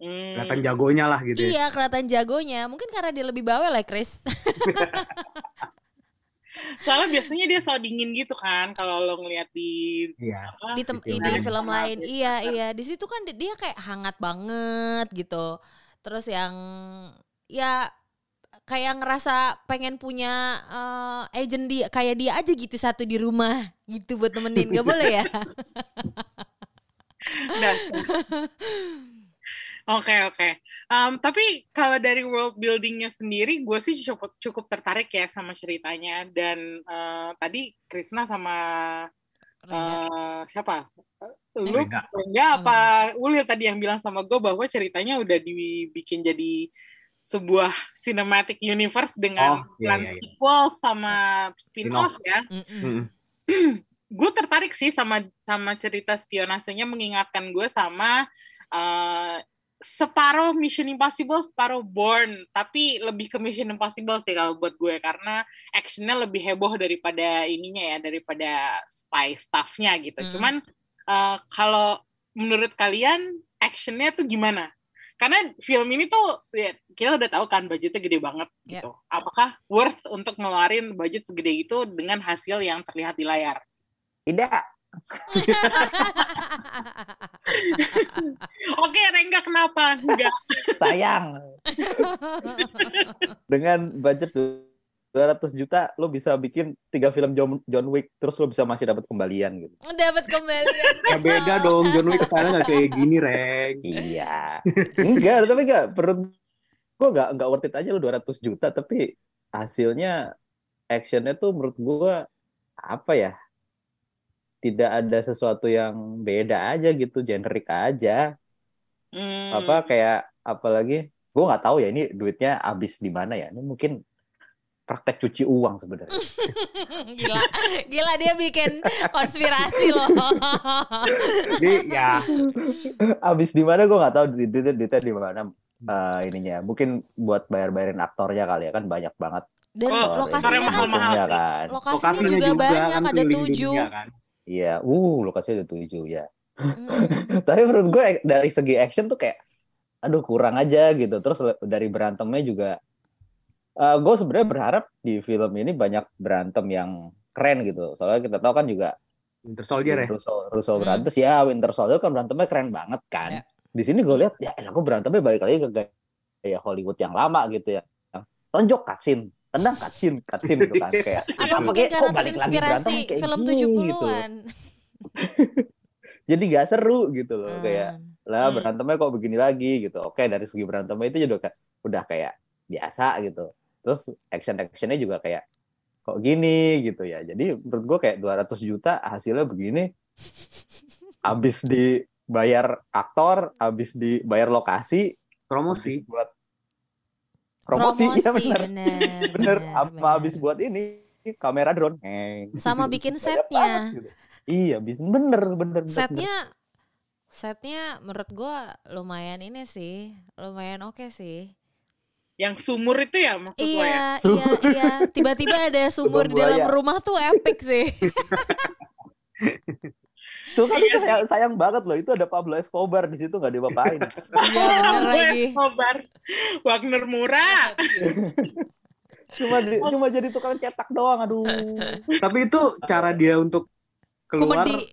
Hmm. 0.00 0.32
Kelihatan 0.32 0.64
jagonya 0.64 1.04
lah 1.12 1.20
gitu 1.20 1.36
ya. 1.36 1.48
iya 1.52 1.64
kelihatan 1.68 2.08
jagonya 2.08 2.64
mungkin 2.64 2.88
karena 2.88 3.12
dia 3.12 3.20
lebih 3.20 3.44
bawel 3.44 3.68
ya 3.68 3.84
Chris 3.84 4.24
Soalnya 6.80 7.08
biasanya 7.10 7.44
dia 7.46 7.60
so 7.60 7.72
dingin 7.76 8.10
gitu 8.12 8.32
kan 8.32 8.72
kalau 8.72 9.00
lo 9.00 9.14
ngeliat 9.18 9.46
di 9.50 10.06
Iya. 10.16 10.50
apa, 10.50 10.66
di, 10.74 10.82
tem- 10.82 11.00
Di 11.00 11.14
di 11.14 11.18
film 11.30 11.42
film 11.42 11.64
lain. 11.66 11.70
lain 11.70 11.96
iya 12.02 12.32
iya. 12.44 12.66
Di 12.70 12.82
situ 12.82 13.02
kan 13.04 13.20
di- 13.22 13.34
dia 13.34 13.52
kayak 13.54 13.78
hangat 13.78 14.14
banget 14.16 15.06
gitu. 15.12 15.58
Terus 16.00 16.24
yang 16.26 16.52
ya 17.46 17.86
kayak 18.62 19.02
ngerasa 19.02 19.58
pengen 19.66 19.96
punya 19.96 20.58
eh, 20.70 21.22
agent 21.36 21.66
dia 21.66 21.86
kayak 21.90 22.14
dia 22.14 22.30
aja 22.34 22.50
gitu 22.54 22.72
satu 22.72 23.02
di 23.02 23.18
rumah 23.18 23.66
gitu 23.84 24.14
buat 24.14 24.30
temenin 24.30 24.70
gak 24.70 24.86
boleh 24.86 25.06
ya 25.10 25.24
Oke 29.90 30.14
oke. 30.30 30.48
Em, 30.86 31.12
tapi 31.18 31.66
kalau 31.74 31.98
dari 31.98 32.22
world 32.22 32.54
buildingnya 32.54 33.10
sendiri, 33.10 33.66
gue 33.66 33.78
sih 33.82 33.98
cukup 34.06 34.38
cukup 34.38 34.70
tertarik 34.70 35.10
ya 35.10 35.26
sama 35.26 35.50
ceritanya. 35.50 36.22
Dan 36.30 36.78
eh, 36.86 37.30
tadi 37.42 37.74
Krisna 37.90 38.22
sama 38.30 38.56
eh, 39.66 40.40
siapa? 40.46 40.86
Lu 41.58 41.74
Rengga. 41.74 42.06
Rengga 42.14 42.46
apa 42.62 42.78
Ulil 43.18 43.42
tadi 43.42 43.66
yang 43.66 43.82
bilang 43.82 43.98
sama 43.98 44.22
gue 44.22 44.38
bahwa 44.38 44.62
ceritanya 44.70 45.18
udah 45.18 45.42
dibikin 45.42 46.22
jadi 46.22 46.70
sebuah 47.20 47.74
cinematic 47.98 48.56
universe 48.64 49.12
dengan 49.18 49.60
Oh, 49.60 49.76
iya, 49.76 49.84
plan 49.84 50.00
iya, 50.00 50.12
iya. 50.16 50.20
sequel 50.24 50.62
sama 50.80 51.16
spin-off 51.60 52.16
ya 52.24 52.40
gue 54.18 54.30
tertarik 54.32 54.72
sih 54.72 54.88
sama 54.88 55.28
sama 55.44 55.76
cerita 55.76 56.16
spionasenya 56.16 56.88
mengingatkan 56.88 57.52
gue 57.52 57.68
sama 57.68 58.24
eh, 58.72 59.36
separuh 59.80 60.52
Mission 60.52 60.92
Impossible, 60.92 61.40
separuh 61.48 61.80
Born, 61.80 62.44
tapi 62.52 63.00
lebih 63.00 63.32
ke 63.32 63.40
Mission 63.40 63.72
Impossible 63.72 64.20
sih 64.20 64.36
kalau 64.36 64.60
buat 64.60 64.76
gue 64.76 65.00
karena 65.00 65.40
actionnya 65.72 66.20
lebih 66.20 66.44
heboh 66.44 66.76
daripada 66.76 67.48
ininya 67.48 67.96
ya, 67.96 67.98
daripada 67.98 68.76
spy 68.92 69.40
stuffnya 69.40 69.96
gitu. 70.04 70.20
Mm. 70.20 70.30
Cuman 70.36 70.54
eh, 71.08 71.36
kalau 71.48 71.96
menurut 72.36 72.76
kalian 72.76 73.40
actionnya 73.56 74.12
tuh 74.12 74.28
gimana? 74.28 74.68
Karena 75.20 75.52
film 75.60 75.84
ini 75.92 76.08
tuh 76.08 76.48
ya, 76.56 76.72
kita 76.96 77.20
udah 77.20 77.28
tahu 77.28 77.44
kan 77.44 77.68
budgetnya 77.68 78.00
gede 78.00 78.18
banget 78.24 78.48
Ya. 78.64 78.80
gitu. 78.80 78.96
Apakah 79.08 79.56
worth 79.68 80.00
untuk 80.08 80.36
ngeluarin 80.40 80.96
budget 80.96 81.28
segede 81.28 81.52
itu 81.52 81.84
dengan 81.88 82.24
hasil 82.24 82.60
yang 82.64 82.80
terlihat 82.84 83.20
di 83.20 83.28
layar? 83.28 83.60
Tidak. 84.24 84.79
Oke, 88.84 89.00
Rengga 89.10 89.40
kenapa? 89.42 89.98
Enggak. 90.02 90.34
Sayang. 90.78 91.40
Dengan 93.46 93.90
budget 93.98 94.30
200 95.10 95.58
juta 95.58 95.90
lo 95.98 96.06
bisa 96.06 96.38
bikin 96.38 96.78
tiga 96.86 97.10
film 97.10 97.34
John, 97.34 97.58
John 97.66 97.86
Wick 97.90 98.14
terus 98.22 98.38
lo 98.38 98.46
bisa 98.46 98.62
masih 98.62 98.86
dapat 98.86 99.02
kembalian 99.10 99.58
gitu. 99.66 99.74
dapat 99.98 100.24
kembalian 100.30 100.94
Ya 101.02 101.18
beda 101.18 101.54
dong, 101.66 101.90
John 101.90 102.06
Wick 102.14 102.22
sekarang 102.22 102.54
nggak 102.54 102.68
kayak 102.70 102.88
gini, 102.94 103.16
Reng. 103.18 103.76
Iya. 103.82 104.62
enggak, 104.94 105.50
tapi 105.50 105.62
enggak 105.66 105.84
perut 105.98 106.30
gua 106.94 107.08
enggak 107.10 107.28
enggak 107.34 107.48
worth 107.50 107.66
it 107.66 107.74
aja 107.74 107.90
lo 107.90 107.98
200 107.98 108.44
juta 108.44 108.66
tapi 108.70 109.18
hasilnya 109.50 110.36
actionnya 110.86 111.34
tuh 111.34 111.50
menurut 111.50 111.74
gua 111.74 112.14
apa 112.78 113.12
ya? 113.18 113.34
Tidak 114.60 114.90
ada 114.92 115.18
sesuatu 115.20 115.64
yang 115.66 115.92
beda 116.20 116.76
aja 116.76 116.92
gitu, 116.92 117.24
generik 117.24 117.64
aja. 117.66 118.36
Hmm. 119.08 119.50
Apa 119.56 119.82
kayak 119.82 120.28
apalagi 120.44 121.08
gua 121.32 121.54
nggak 121.54 121.64
tahu 121.64 121.76
ya 121.80 121.88
ini 121.88 122.12
duitnya 122.12 122.60
habis 122.60 123.00
di 123.00 123.08
mana 123.08 123.34
ya. 123.34 123.48
Ini 123.48 123.58
mungkin 123.58 124.04
praktek 124.84 125.22
cuci 125.22 125.46
uang 125.46 125.80
sebenarnya. 125.80 126.12
gila 127.18 127.42
gila 127.86 128.12
dia 128.18 128.34
bikin 128.34 128.82
konspirasi 129.08 129.94
loh 129.94 130.10
Jadi 131.56 131.86
ya 131.86 132.18
Habis 133.22 133.54
di 133.54 133.62
mana 133.62 133.86
gua 133.86 133.98
nggak 134.04 134.14
tahu 134.14 134.26
duit- 134.34 134.50
duitnya 134.50 134.74
duitnya 134.74 135.00
di 135.00 135.12
mana 135.14 135.42
eh, 135.80 136.18
ininya. 136.28 136.56
Mungkin 136.60 136.88
buat 137.16 137.48
bayar-bayarin 137.48 137.96
aktornya 137.98 138.44
kali 138.44 138.68
ya 138.68 138.72
kan 138.74 138.84
banyak 138.84 139.14
banget. 139.16 139.44
dan 139.70 139.86
Oh, 139.94 140.26
lokasinya 140.26 140.66
kan 140.66 140.90
kan. 141.30 141.66
lokasinya, 141.70 142.10
lokasinya 142.10 142.38
juga, 142.42 142.58
banyak 142.58 142.90
kan 142.90 143.02
ada 143.06 143.22
tujuh 143.24 143.74
kan. 143.86 144.08
Iya, 144.50 144.82
uh 144.82 145.16
lokasinya 145.22 145.62
ada 145.62 145.66
tujuh 145.70 146.04
ya. 146.10 146.26
Mm. 146.58 146.90
Tapi 147.46 147.60
menurut 147.62 147.88
gue 147.94 148.04
dari 148.26 148.50
segi 148.50 148.74
action 148.74 149.06
tuh 149.06 149.14
kayak, 149.14 149.38
aduh 150.02 150.26
kurang 150.26 150.58
aja 150.58 150.90
gitu. 150.98 151.22
Terus 151.22 151.38
dari 151.62 151.86
berantemnya 151.86 152.42
juga, 152.42 152.70
eh 153.78 153.96
gue 154.02 154.14
sebenarnya 154.18 154.48
berharap 154.50 154.84
di 154.98 155.22
film 155.22 155.54
ini 155.54 155.70
banyak 155.70 156.04
berantem 156.18 156.66
yang 156.66 156.90
keren 157.30 157.62
gitu. 157.62 157.94
Soalnya 157.94 158.26
kita 158.26 158.38
tahu 158.42 158.52
kan 158.58 158.66
juga 158.66 158.98
Winter 159.46 159.64
Soldier 159.64 159.96
ya. 160.04 160.08
Russo, 160.10 160.50
Russo 160.52 160.72
Hmm. 160.76 160.82
berantem 160.82 161.12
ya 161.16 161.34
Winter 161.46 161.72
Soldier 161.72 162.02
kan 162.02 162.10
berantemnya 162.10 162.46
keren 162.50 162.68
banget 162.74 163.00
kan. 163.06 163.30
Ya. 163.40 163.42
Di 163.70 163.82
sini 163.86 164.02
gue 164.02 164.16
lihat 164.18 164.34
ya 164.42 164.52
gue 164.58 164.82
berantemnya 164.82 165.22
balik 165.22 165.46
lagi 165.46 165.62
ke 165.62 165.68
gaya 166.42 166.58
Hollywood 166.58 166.98
yang 166.98 167.14
lama 167.14 167.46
gitu 167.54 167.78
ya. 167.78 167.82
Yang 168.12 168.24
tonjok 168.50 168.82
cutscene, 168.82 169.30
tendang 169.50 169.74
cutscene 169.76 170.18
cutscene 170.22 170.60
gitu 170.66 170.74
kan 170.78 170.90
kayak 170.94 171.24
Apa 171.42 171.56
mungkin 171.58 171.84
kayak, 171.86 171.90
karena 171.90 172.10
balik 172.14 172.34
lagi 172.38 172.56
terinspirasi 172.58 172.62
berantem 172.62 172.94
kayak 173.06 173.20
film 173.20 173.38
gini, 173.42 173.52
70-an. 173.66 174.30
jadi 176.30 176.42
gak 176.46 176.66
seru 176.70 177.00
gitu 177.10 177.34
loh 177.36 177.58
kayak 177.60 177.90
Hmm. 177.98 178.30
lah 178.30 178.46
Hmm. 178.46 178.56
berantemnya 178.62 178.94
kok 178.94 179.10
begini 179.10 179.36
lagi? 179.40 179.72
Gitu. 179.82 179.98
Oke 179.98 180.28
dari 180.30 180.46
segi 180.46 180.62
berantemnya 180.62 181.06
itu 181.10 181.18
juga 181.26 181.36
kayak 181.42 181.56
udah 181.82 182.02
kayak 182.06 182.32
biasa 182.70 183.06
gitu. 183.26 183.44
Terus 183.82 184.00
action 184.30 184.56
actionnya 184.60 184.98
juga 185.00 185.16
kayak 185.18 185.42
kok 186.06 186.20
gini? 186.22 186.78
Gitu 186.86 187.02
ya. 187.10 187.26
Jadi 187.26 187.58
menurut 187.58 187.84
gue 187.90 187.98
kayak 188.06 188.16
200 188.22 188.60
juta 188.62 189.02
hasilnya 189.02 189.42
begini 189.48 189.90
habis 191.26 191.64
dibayar 191.66 192.78
aktor 192.94 193.50
habis 193.58 193.96
dibayar 193.98 194.46
lokasi 194.46 195.18
promosi. 195.50 196.06
buat 196.06 196.30
promosi, 197.70 198.04
ya 198.18 198.30
bener 198.34 198.60
bener, 198.66 199.28
bener 199.30 199.56
apa 199.70 199.94
bener. 199.94 200.10
habis 200.18 200.34
buat 200.34 200.58
ini 200.58 201.06
kamera 201.38 201.70
drone 201.70 202.02
Heng. 202.02 202.58
Sama 202.58 202.88
bikin 202.94 203.14
setnya. 203.20 203.94
gitu. 203.94 204.10
iya 204.50 204.82
bis 204.82 204.98
bener 204.98 205.54
bener 205.54 205.54
bener, 205.54 205.82
bener. 205.86 205.94
Setnya 205.94 206.34
setnya 207.30 208.02
menurut 208.02 208.30
gua 208.34 208.74
lumayan 208.90 209.38
ini 209.38 209.62
sih, 209.62 210.18
lumayan 210.34 210.82
oke 210.82 211.06
sih. 211.14 211.54
Yang 212.40 212.66
sumur 212.66 212.96
itu 212.96 213.20
ya 213.20 213.36
maksud 213.36 213.60
ya? 213.60 213.68
Iya, 213.68 214.04
iya, 214.24 214.46
iya. 214.64 214.90
Tiba-tiba 215.12 215.70
ada 215.70 215.86
sumur 215.94 216.24
di 216.26 216.34
dalam 216.40 216.66
rumah 216.72 216.98
tuh 216.98 217.20
epic 217.20 217.60
sih. 217.62 217.86
Tuh 220.50 220.64
kan 220.64 220.78
itu 220.78 220.98
sayang, 220.98 221.22
sayang 221.24 221.52
banget 221.54 221.82
loh 221.82 221.94
itu 221.94 222.10
ada 222.10 222.24
Pablo 222.24 222.54
Escobar 222.54 223.04
di 223.04 223.16
situ 223.16 223.32
nggak 223.32 223.52
diapa-apain 223.52 224.00
Iya 224.46 224.66
bener 224.82 224.92
Gue 225.00 225.14
lagi. 225.16 225.42
Escobar. 225.46 225.96
Wagner 226.62 227.02
murah. 227.04 227.64
cuma 229.32 229.56
di- 229.60 229.78
cuma 229.80 230.06
jadi 230.08 230.26
tukang 230.28 230.58
cetak 230.58 230.90
doang 230.90 231.22
aduh 231.22 231.46
tapi 232.18 232.44
itu 232.44 232.58
cara 232.82 233.14
dia 233.14 233.38
untuk 233.38 233.70
keluar 234.26 234.66
Komedi. 234.66 234.90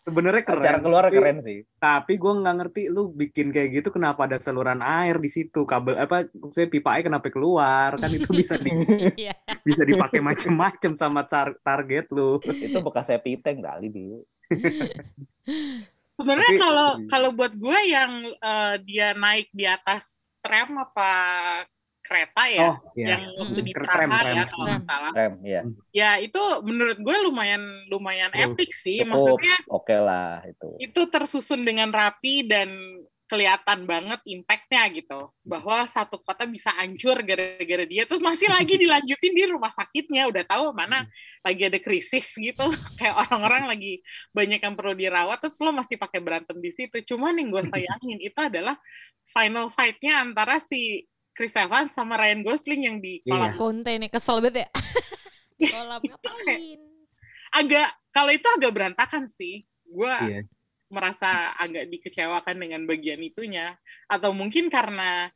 sebenarnya 0.00 0.42
keren 0.44 0.62
cara 0.62 0.78
keluar 0.78 1.04
Tapi- 1.04 1.16
keren 1.16 1.38
sih 1.40 1.58
tapi 1.76 2.14
gue 2.14 2.30
nggak 2.32 2.56
ngerti 2.56 2.82
lu 2.86 3.10
bikin 3.10 3.50
kayak 3.50 3.74
gitu 3.74 3.90
kenapa 3.90 4.24
ada 4.24 4.38
saluran 4.38 4.78
air 4.78 5.18
di 5.18 5.26
situ 5.26 5.62
kabel 5.64 5.98
apa 5.98 6.30
maksudnya 6.30 6.68
pipa 6.68 6.94
air 6.94 7.04
kenapa 7.04 7.26
keluar 7.28 7.94
kan 7.96 8.06
itu 8.08 8.30
bisa 8.30 8.54
di, 8.54 8.70
Iya. 9.18 9.34
bisa 9.66 9.82
dipakai 9.82 10.22
macem-macem 10.22 10.94
sama 10.94 11.26
tar- 11.26 11.58
target 11.60 12.06
lu 12.08 12.38
itu 12.40 12.78
bekas 12.78 13.10
happy 13.10 13.34
tank 13.36 13.60
kali 13.60 13.90
di 13.90 14.14
Sebenarnya 16.20 16.52
Tapi- 16.52 16.60
kalau 16.60 16.88
kalau 17.08 17.30
buat 17.32 17.52
gue 17.52 17.78
yang 17.86 18.12
eh, 18.34 18.74
dia 18.84 19.16
naik 19.16 19.48
di 19.50 19.64
atas 19.64 20.10
tram 20.40 20.76
apa 20.76 21.12
kereta 22.00 22.42
ya, 22.44 22.74
oh 22.74 22.76
iya 22.92 23.06
yang 23.14 23.22
waktu 23.38 23.54
Mm-mm. 23.54 23.68
di 23.70 23.72
Tram, 23.72 23.86
Praha 23.86 24.18
tram. 24.18 24.34
ya 24.34 24.44
kalau 24.50 24.64
nggak 24.66 24.82
salah. 24.82 25.12
rem 25.14 25.34
ya 25.46 25.62
Ya 25.92 26.10
itu 26.18 26.42
menurut 26.60 26.98
gue 26.98 27.16
lumayan 27.22 27.62
lumayan 27.86 28.28
Betul. 28.28 28.44
epic 28.52 28.70
sih. 28.74 28.98
Cukup. 29.00 29.10
Maksudnya 29.14 29.54
oke 29.70 29.96
lah 29.96 30.42
itu 30.44 30.68
itu 30.82 31.00
tersusun 31.06 31.62
dengan 31.62 31.88
rapi 31.88 32.44
dan 32.44 32.68
kelihatan 33.30 33.86
banget 33.86 34.18
impactnya 34.26 34.90
gitu 34.90 35.30
bahwa 35.46 35.86
satu 35.86 36.18
kota 36.18 36.50
bisa 36.50 36.74
hancur 36.74 37.14
gara-gara 37.22 37.86
dia 37.86 38.02
terus 38.02 38.18
masih 38.18 38.50
lagi 38.50 38.74
dilanjutin 38.82 39.30
di 39.30 39.44
rumah 39.46 39.70
sakitnya 39.70 40.26
udah 40.26 40.42
tahu 40.42 40.74
mana 40.74 41.06
lagi 41.46 41.70
ada 41.70 41.78
krisis 41.78 42.26
gitu 42.34 42.66
kayak 42.98 43.14
orang-orang 43.14 43.70
lagi 43.70 44.02
banyak 44.34 44.58
yang 44.58 44.74
perlu 44.74 44.98
dirawat 44.98 45.38
terus 45.38 45.62
lo 45.62 45.70
masih 45.70 45.94
pakai 45.94 46.18
berantem 46.18 46.58
di 46.58 46.74
situ 46.74 47.14
cuman 47.14 47.38
yang 47.38 47.54
gue 47.54 47.62
sayangin 47.72 48.18
itu 48.18 48.40
adalah 48.42 48.74
final 49.30 49.70
fight-nya 49.70 50.26
antara 50.26 50.58
si 50.66 51.06
Chris 51.30 51.54
Evans 51.54 51.94
sama 51.94 52.18
Ryan 52.18 52.42
Gosling 52.42 52.82
yang 52.84 52.96
di 52.98 53.22
Iya. 53.22 53.32
kolam 53.32 53.52
Fontaine 53.54 54.10
kesel 54.10 54.42
banget 54.44 54.66
ya. 54.66 54.68
Kolam 55.70 56.02
ngapain? 56.02 56.78
agak 57.50 57.88
kalau 58.10 58.30
itu 58.34 58.46
agak 58.46 58.70
berantakan 58.74 59.30
sih 59.38 59.62
gue 59.86 60.14
Iya. 60.26 60.42
Merasa 60.90 61.54
agak 61.56 61.86
dikecewakan 61.88 62.56
dengan 62.58 62.82
bagian 62.84 63.22
itunya. 63.22 63.78
Atau 64.10 64.34
mungkin 64.34 64.68
karena 64.68 65.30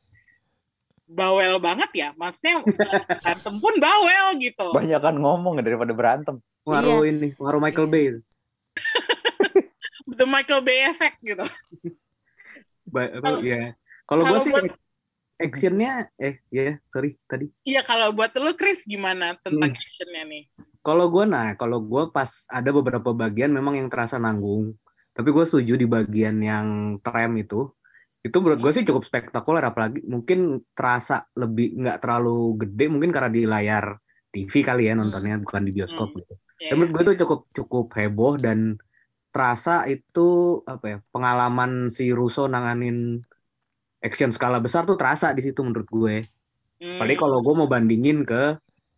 bawel 1.05 1.61
banget 1.61 1.89
ya 1.93 2.09
maksudnya 2.17 2.65
berantem 3.23 3.55
pun 3.57 3.73
bawel 3.79 4.35
gitu. 4.37 4.67
Banyakan 4.75 5.15
ngomong 5.17 5.63
daripada 5.63 5.95
berantem. 5.95 6.35
Pengaruh 6.61 7.07
ini 7.07 7.31
pengaruh 7.33 7.61
Michael 7.61 7.87
Bay. 7.87 8.05
The 10.17 10.25
Michael 10.25 10.61
Bay 10.61 10.85
effect 10.87 11.17
gitu. 11.21 11.43
Ba- 12.85 13.09
apa, 13.09 13.23
Kalau- 13.23 13.41
ya 13.41 13.73
kalau 14.05 14.21
gue 14.23 14.37
kalau 14.37 14.43
sih 14.43 14.51
buat- 14.53 14.77
actionnya 15.35 16.07
eh 16.15 16.39
ya 16.47 16.79
sorry 16.85 17.19
tadi. 17.27 17.51
Iya 17.67 17.83
kalau 17.83 18.15
buat 18.15 18.31
lo 18.37 18.55
Chris 18.55 18.87
gimana 18.87 19.35
tentang 19.43 19.73
Hmm. 19.73 19.81
actionnya 19.81 20.23
nih? 20.23 20.43
Kalau 20.79 21.09
gue 21.09 21.25
nah, 21.25 21.57
kalau 21.57 21.81
gue 21.81 22.13
pas 22.13 22.45
ada 22.47 22.69
beberapa 22.69 23.11
bagian 23.11 23.49
memang 23.51 23.75
yang 23.75 23.89
terasa 23.89 24.15
nanggung. 24.15 24.77
Tapi 25.15 25.29
gue 25.35 25.45
setuju 25.47 25.73
di 25.81 25.87
bagian 25.95 26.35
yang 26.43 26.67
tram 27.03 27.31
itu, 27.39 27.55
itu 28.25 28.35
menurut 28.41 28.59
gue 28.63 28.71
sih 28.75 28.83
cukup 28.89 29.03
spektakuler. 29.09 29.63
Apalagi 29.71 29.99
mungkin 30.13 30.39
terasa 30.77 31.13
lebih 31.41 31.65
nggak 31.81 31.97
terlalu 32.03 32.31
gede, 32.61 32.83
mungkin 32.93 33.11
karena 33.15 33.29
di 33.37 33.41
layar 33.53 33.85
TV 34.33 34.53
kali 34.67 34.81
ya 34.89 34.93
nontonnya, 34.99 35.35
bukan 35.43 35.63
di 35.67 35.71
bioskop 35.77 36.07
Hmm. 36.07 36.19
gitu. 36.19 36.33
Ya, 36.59 36.67
Tapi 36.67 36.75
menurut 36.79 36.93
gue 36.95 37.03
itu 37.11 37.13
cukup 37.23 37.39
cukup 37.57 37.85
heboh 37.99 38.33
dan 38.45 38.59
terasa 39.33 39.85
itu 39.91 40.21
apa 40.67 40.85
ya 40.91 40.97
pengalaman 41.13 41.71
si 41.97 42.03
Russo 42.17 42.47
nanganin 42.53 43.21
action 44.07 44.31
skala 44.35 44.57
besar 44.65 44.83
tuh 44.89 44.97
terasa 44.99 45.27
di 45.37 45.41
situ 45.45 45.59
menurut 45.67 45.87
gue. 45.97 46.15
hmm, 46.79 46.95
Apalagi 46.95 47.17
kalau 47.23 47.37
gue 47.45 47.53
mau 47.59 47.69
bandingin 47.73 48.17
ke 48.29 48.41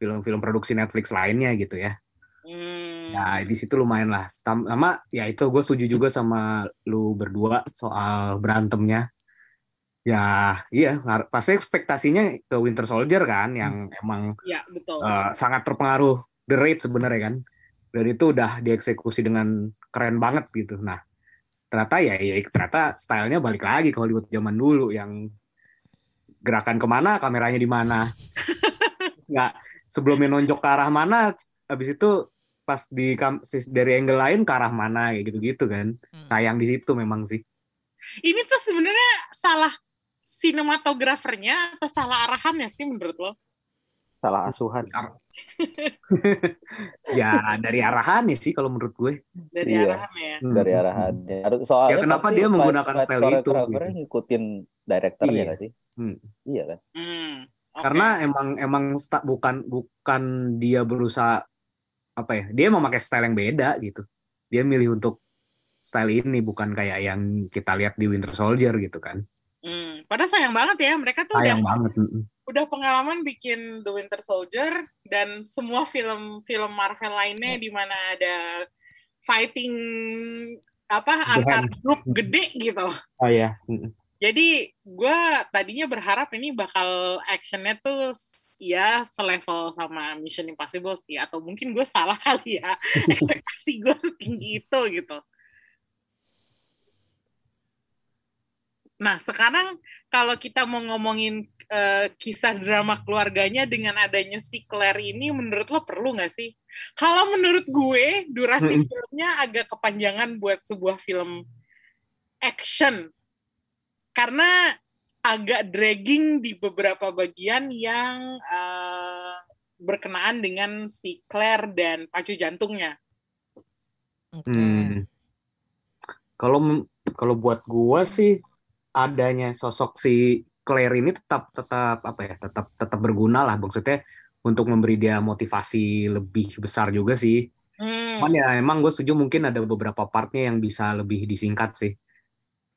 film-film 0.01 0.39
produksi 0.43 0.73
Netflix 0.79 1.05
lainnya 1.17 1.51
gitu 1.61 1.75
ya. 1.85 1.91
hmm, 2.43 2.76
Ya 3.17 3.41
di 3.41 3.55
situ 3.57 3.73
lumayan 3.73 4.13
lah. 4.13 4.29
Sama 4.29 5.01
ya 5.09 5.25
itu 5.25 5.49
gue 5.49 5.61
setuju 5.65 5.85
juga 5.89 6.07
sama 6.13 6.69
lu 6.85 7.17
berdua 7.17 7.65
soal 7.73 8.37
berantemnya. 8.37 9.09
Ya 10.05 10.61
iya 10.69 11.01
pasti 11.33 11.57
ekspektasinya 11.57 12.37
ke 12.45 12.55
Winter 12.61 12.85
Soldier 12.85 13.25
kan 13.25 13.57
yang 13.57 13.89
emang 13.91 14.37
ya 14.45 14.61
betul 14.69 15.01
eh, 15.01 15.33
sangat 15.33 15.65
terpengaruh 15.65 16.21
The 16.45 16.55
Raid 16.55 16.79
sebenarnya 16.85 17.21
kan. 17.33 17.35
Dan 17.89 18.05
itu 18.05 18.29
udah 18.29 18.61
dieksekusi 18.61 19.25
dengan 19.25 19.73
keren 19.89 20.21
banget 20.21 20.53
gitu. 20.53 20.77
Nah 20.77 21.01
ternyata 21.67 21.99
ya, 21.99 22.15
ya 22.21 22.37
ternyata 22.47 22.95
stylenya 22.95 23.43
balik 23.43 23.65
lagi 23.65 23.89
ke 23.91 23.99
Hollywood 23.99 24.29
zaman 24.29 24.55
dulu 24.55 24.93
yang 24.93 25.27
gerakan 26.45 26.77
ke 26.77 26.87
mana 26.87 27.17
kameranya 27.17 27.59
di 27.59 27.67
mana. 27.67 28.07
Nggak 29.31 29.51
sebelumnya 29.91 30.31
nonjok 30.31 30.59
ke 30.63 30.67
arah 30.67 30.87
mana, 30.87 31.35
habis 31.67 31.91
itu 31.91 32.31
pas 32.67 32.83
di 32.91 33.15
dari 33.65 33.91
angle 33.95 34.19
lain 34.19 34.43
ke 34.43 34.51
arah 34.51 34.67
mana 34.69 35.15
kayak 35.15 35.23
gitu-gitu 35.25 35.65
kan. 35.65 35.95
Hmm. 36.11 36.27
Sayang 36.27 36.59
di 36.59 36.67
situ 36.67 36.91
memang 36.91 37.23
sih. 37.23 37.39
ini 38.21 38.39
tuh 38.43 38.59
sebenarnya 38.61 39.11
salah 39.33 39.73
sinematografernya 40.23 41.75
atau 41.75 41.89
salah 41.89 42.23
arahannya 42.23 42.67
sih 42.67 42.83
menurut 42.83 43.17
lo 43.17 43.31
salah 44.17 44.47
asuhan 44.47 44.85
Ya 47.13 47.31
dari 47.57 47.79
arahannya 47.79 48.33
sih 48.33 48.51
kalau 48.51 48.69
menurut 48.69 48.93
gue. 48.93 49.13
dari 49.49 49.75
Iya. 49.75 49.83
arahannya 49.87 50.25
ya 50.25 50.37
Hmm. 50.39 50.53
dari 50.53 50.71
arahannya 50.73 51.39
Harus- 51.41 51.63
soalnya 51.65 51.91
Ya, 51.91 51.97
kenapa 52.01 52.27
dia 52.29 52.47
menggunakan 52.47 52.95
fight- 52.95 52.99
fight 53.03 53.17
style 53.17 53.23
itu, 53.33 53.41
choreographer-nya 53.45 53.91
ngikutin 53.97 54.43
directornya 54.83 55.43
Iya. 55.43 55.53
sih 55.57 55.69
Hmm. 55.95 56.15
iya 56.45 56.63
kan 56.65 56.79
Hmm, 56.93 57.33
oke. 57.73 57.81
Karena 57.81 58.07
emang 58.21 58.47
emang 58.57 58.83
bukan 59.21 59.55
bukan 59.65 60.23
dia 60.57 60.81
berusaha 60.81 61.43
apa 62.17 62.31
ya? 62.33 62.45
Dia 62.49 62.67
mau 62.73 62.81
pakai 62.81 62.97
style 62.97 63.29
yang 63.29 63.37
beda 63.37 63.77
gitu. 63.77 64.01
Dia 64.49 64.65
milih 64.65 64.97
untuk 64.97 65.21
style 65.85 66.09
ini 66.09 66.41
bukan 66.41 66.73
kayak 66.73 66.99
yang 66.99 67.45
kita 67.47 67.77
lihat 67.77 67.93
di 67.95 68.09
Winter 68.09 68.33
Soldier 68.33 68.73
gitu 68.81 68.97
kan. 68.97 69.21
Hmm, 69.61 70.05
padahal 70.09 70.31
sayang 70.33 70.53
banget 70.53 70.77
ya 70.85 70.93
mereka 70.97 71.25
tuh 71.25 71.37
Sayang 71.37 71.61
udah 71.61 71.69
banget. 71.69 71.91
udah 72.47 72.65
pengalaman 72.69 73.19
bikin 73.25 73.83
The 73.83 73.91
Winter 73.91 74.21
Soldier 74.23 74.85
dan 75.09 75.43
semua 75.49 75.83
film-film 75.89 76.71
Marvel 76.71 77.13
lainnya 77.13 77.57
di 77.59 77.69
mana 77.73 77.95
ada 78.15 78.67
fighting 79.25 79.73
apa 80.87 81.13
antar 81.35 81.67
grup 81.83 81.99
gede 82.15 82.55
gitu. 82.55 82.87
Oh 83.19 83.29
ya. 83.29 83.59
mm-mm. 83.67 83.91
Jadi 84.17 84.73
gue 84.81 85.17
tadinya 85.53 85.85
berharap 85.85 86.31
ini 86.33 86.49
bakal 86.49 87.21
actionnya 87.29 87.77
tuh 87.77 88.17
ya 88.57 89.05
selevel 89.13 89.73
sama 89.77 90.17
Mission 90.17 90.49
Impossible 90.49 90.97
sih 91.05 91.17
atau 91.17 91.37
mungkin 91.39 91.71
gue 91.71 91.85
salah 91.85 92.17
kali 92.17 92.59
ya 92.61 92.73
ekspektasi 93.13 93.71
gue 93.81 93.95
setinggi 93.97 94.65
itu 94.65 94.79
gitu. 94.91 95.17
Nah 98.97 99.21
sekarang 99.21 99.77
kalau 100.09 100.33
kita 100.41 100.65
mau 100.65 100.81
ngomongin 100.81 101.45
eh, 101.69 102.09
kisah 102.17 102.57
drama 102.57 103.05
keluarganya 103.05 103.69
dengan 103.69 103.93
adanya 104.01 104.41
si 104.41 104.65
Claire 104.65 105.01
ini 105.01 105.29
menurut 105.29 105.69
lo 105.69 105.85
perlu 105.85 106.17
nggak 106.17 106.33
sih? 106.33 106.49
Kalau 106.97 107.29
menurut 107.29 107.65
gue 107.69 108.25
durasi 108.33 108.81
Mm-mm. 108.81 108.89
filmnya 108.89 109.29
agak 109.41 109.69
kepanjangan 109.69 110.41
buat 110.41 110.65
sebuah 110.65 110.97
film 111.01 111.45
action 112.41 113.13
karena 114.13 114.73
agak 115.21 115.73
dragging 115.73 116.39
di 116.39 116.55
beberapa 116.55 117.11
bagian 117.11 117.69
yang 117.73 118.39
eh, 118.39 119.37
berkenaan 119.77 120.41
dengan 120.41 120.89
si 120.89 121.21
Claire 121.29 121.69
dan 121.73 122.09
pacu 122.09 122.33
jantungnya. 122.33 122.97
Oke. 124.33 124.51
Hmm. 124.51 125.05
Kalau 126.37 126.85
kalau 127.17 127.35
buat 127.37 127.65
gua 127.65 128.05
sih 128.05 128.37
adanya 128.93 129.53
sosok 129.53 129.97
si 129.97 130.45
Claire 130.65 130.99
ini 130.99 131.13
tetap 131.13 131.53
tetap 131.53 132.03
apa 132.03 132.21
ya 132.25 132.35
tetap 132.37 132.73
tetap 132.75 132.99
berguna 132.99 133.45
lah 133.45 133.55
maksudnya 133.55 134.03
untuk 134.43 134.69
memberi 134.69 134.99
dia 134.99 135.19
motivasi 135.23 136.11
lebih 136.11 136.59
besar 136.59 136.91
juga 136.91 137.13
sih. 137.15 137.47
Hmm. 137.77 138.17
Cuman 138.19 138.31
ya 138.33 138.57
emang 138.57 138.81
gue 138.81 138.89
setuju 138.89 139.13
mungkin 139.13 139.49
ada 139.49 139.61
beberapa 139.61 140.09
partnya 140.09 140.49
yang 140.49 140.57
bisa 140.63 140.95
lebih 140.97 141.29
disingkat 141.29 141.77
sih. 141.77 141.93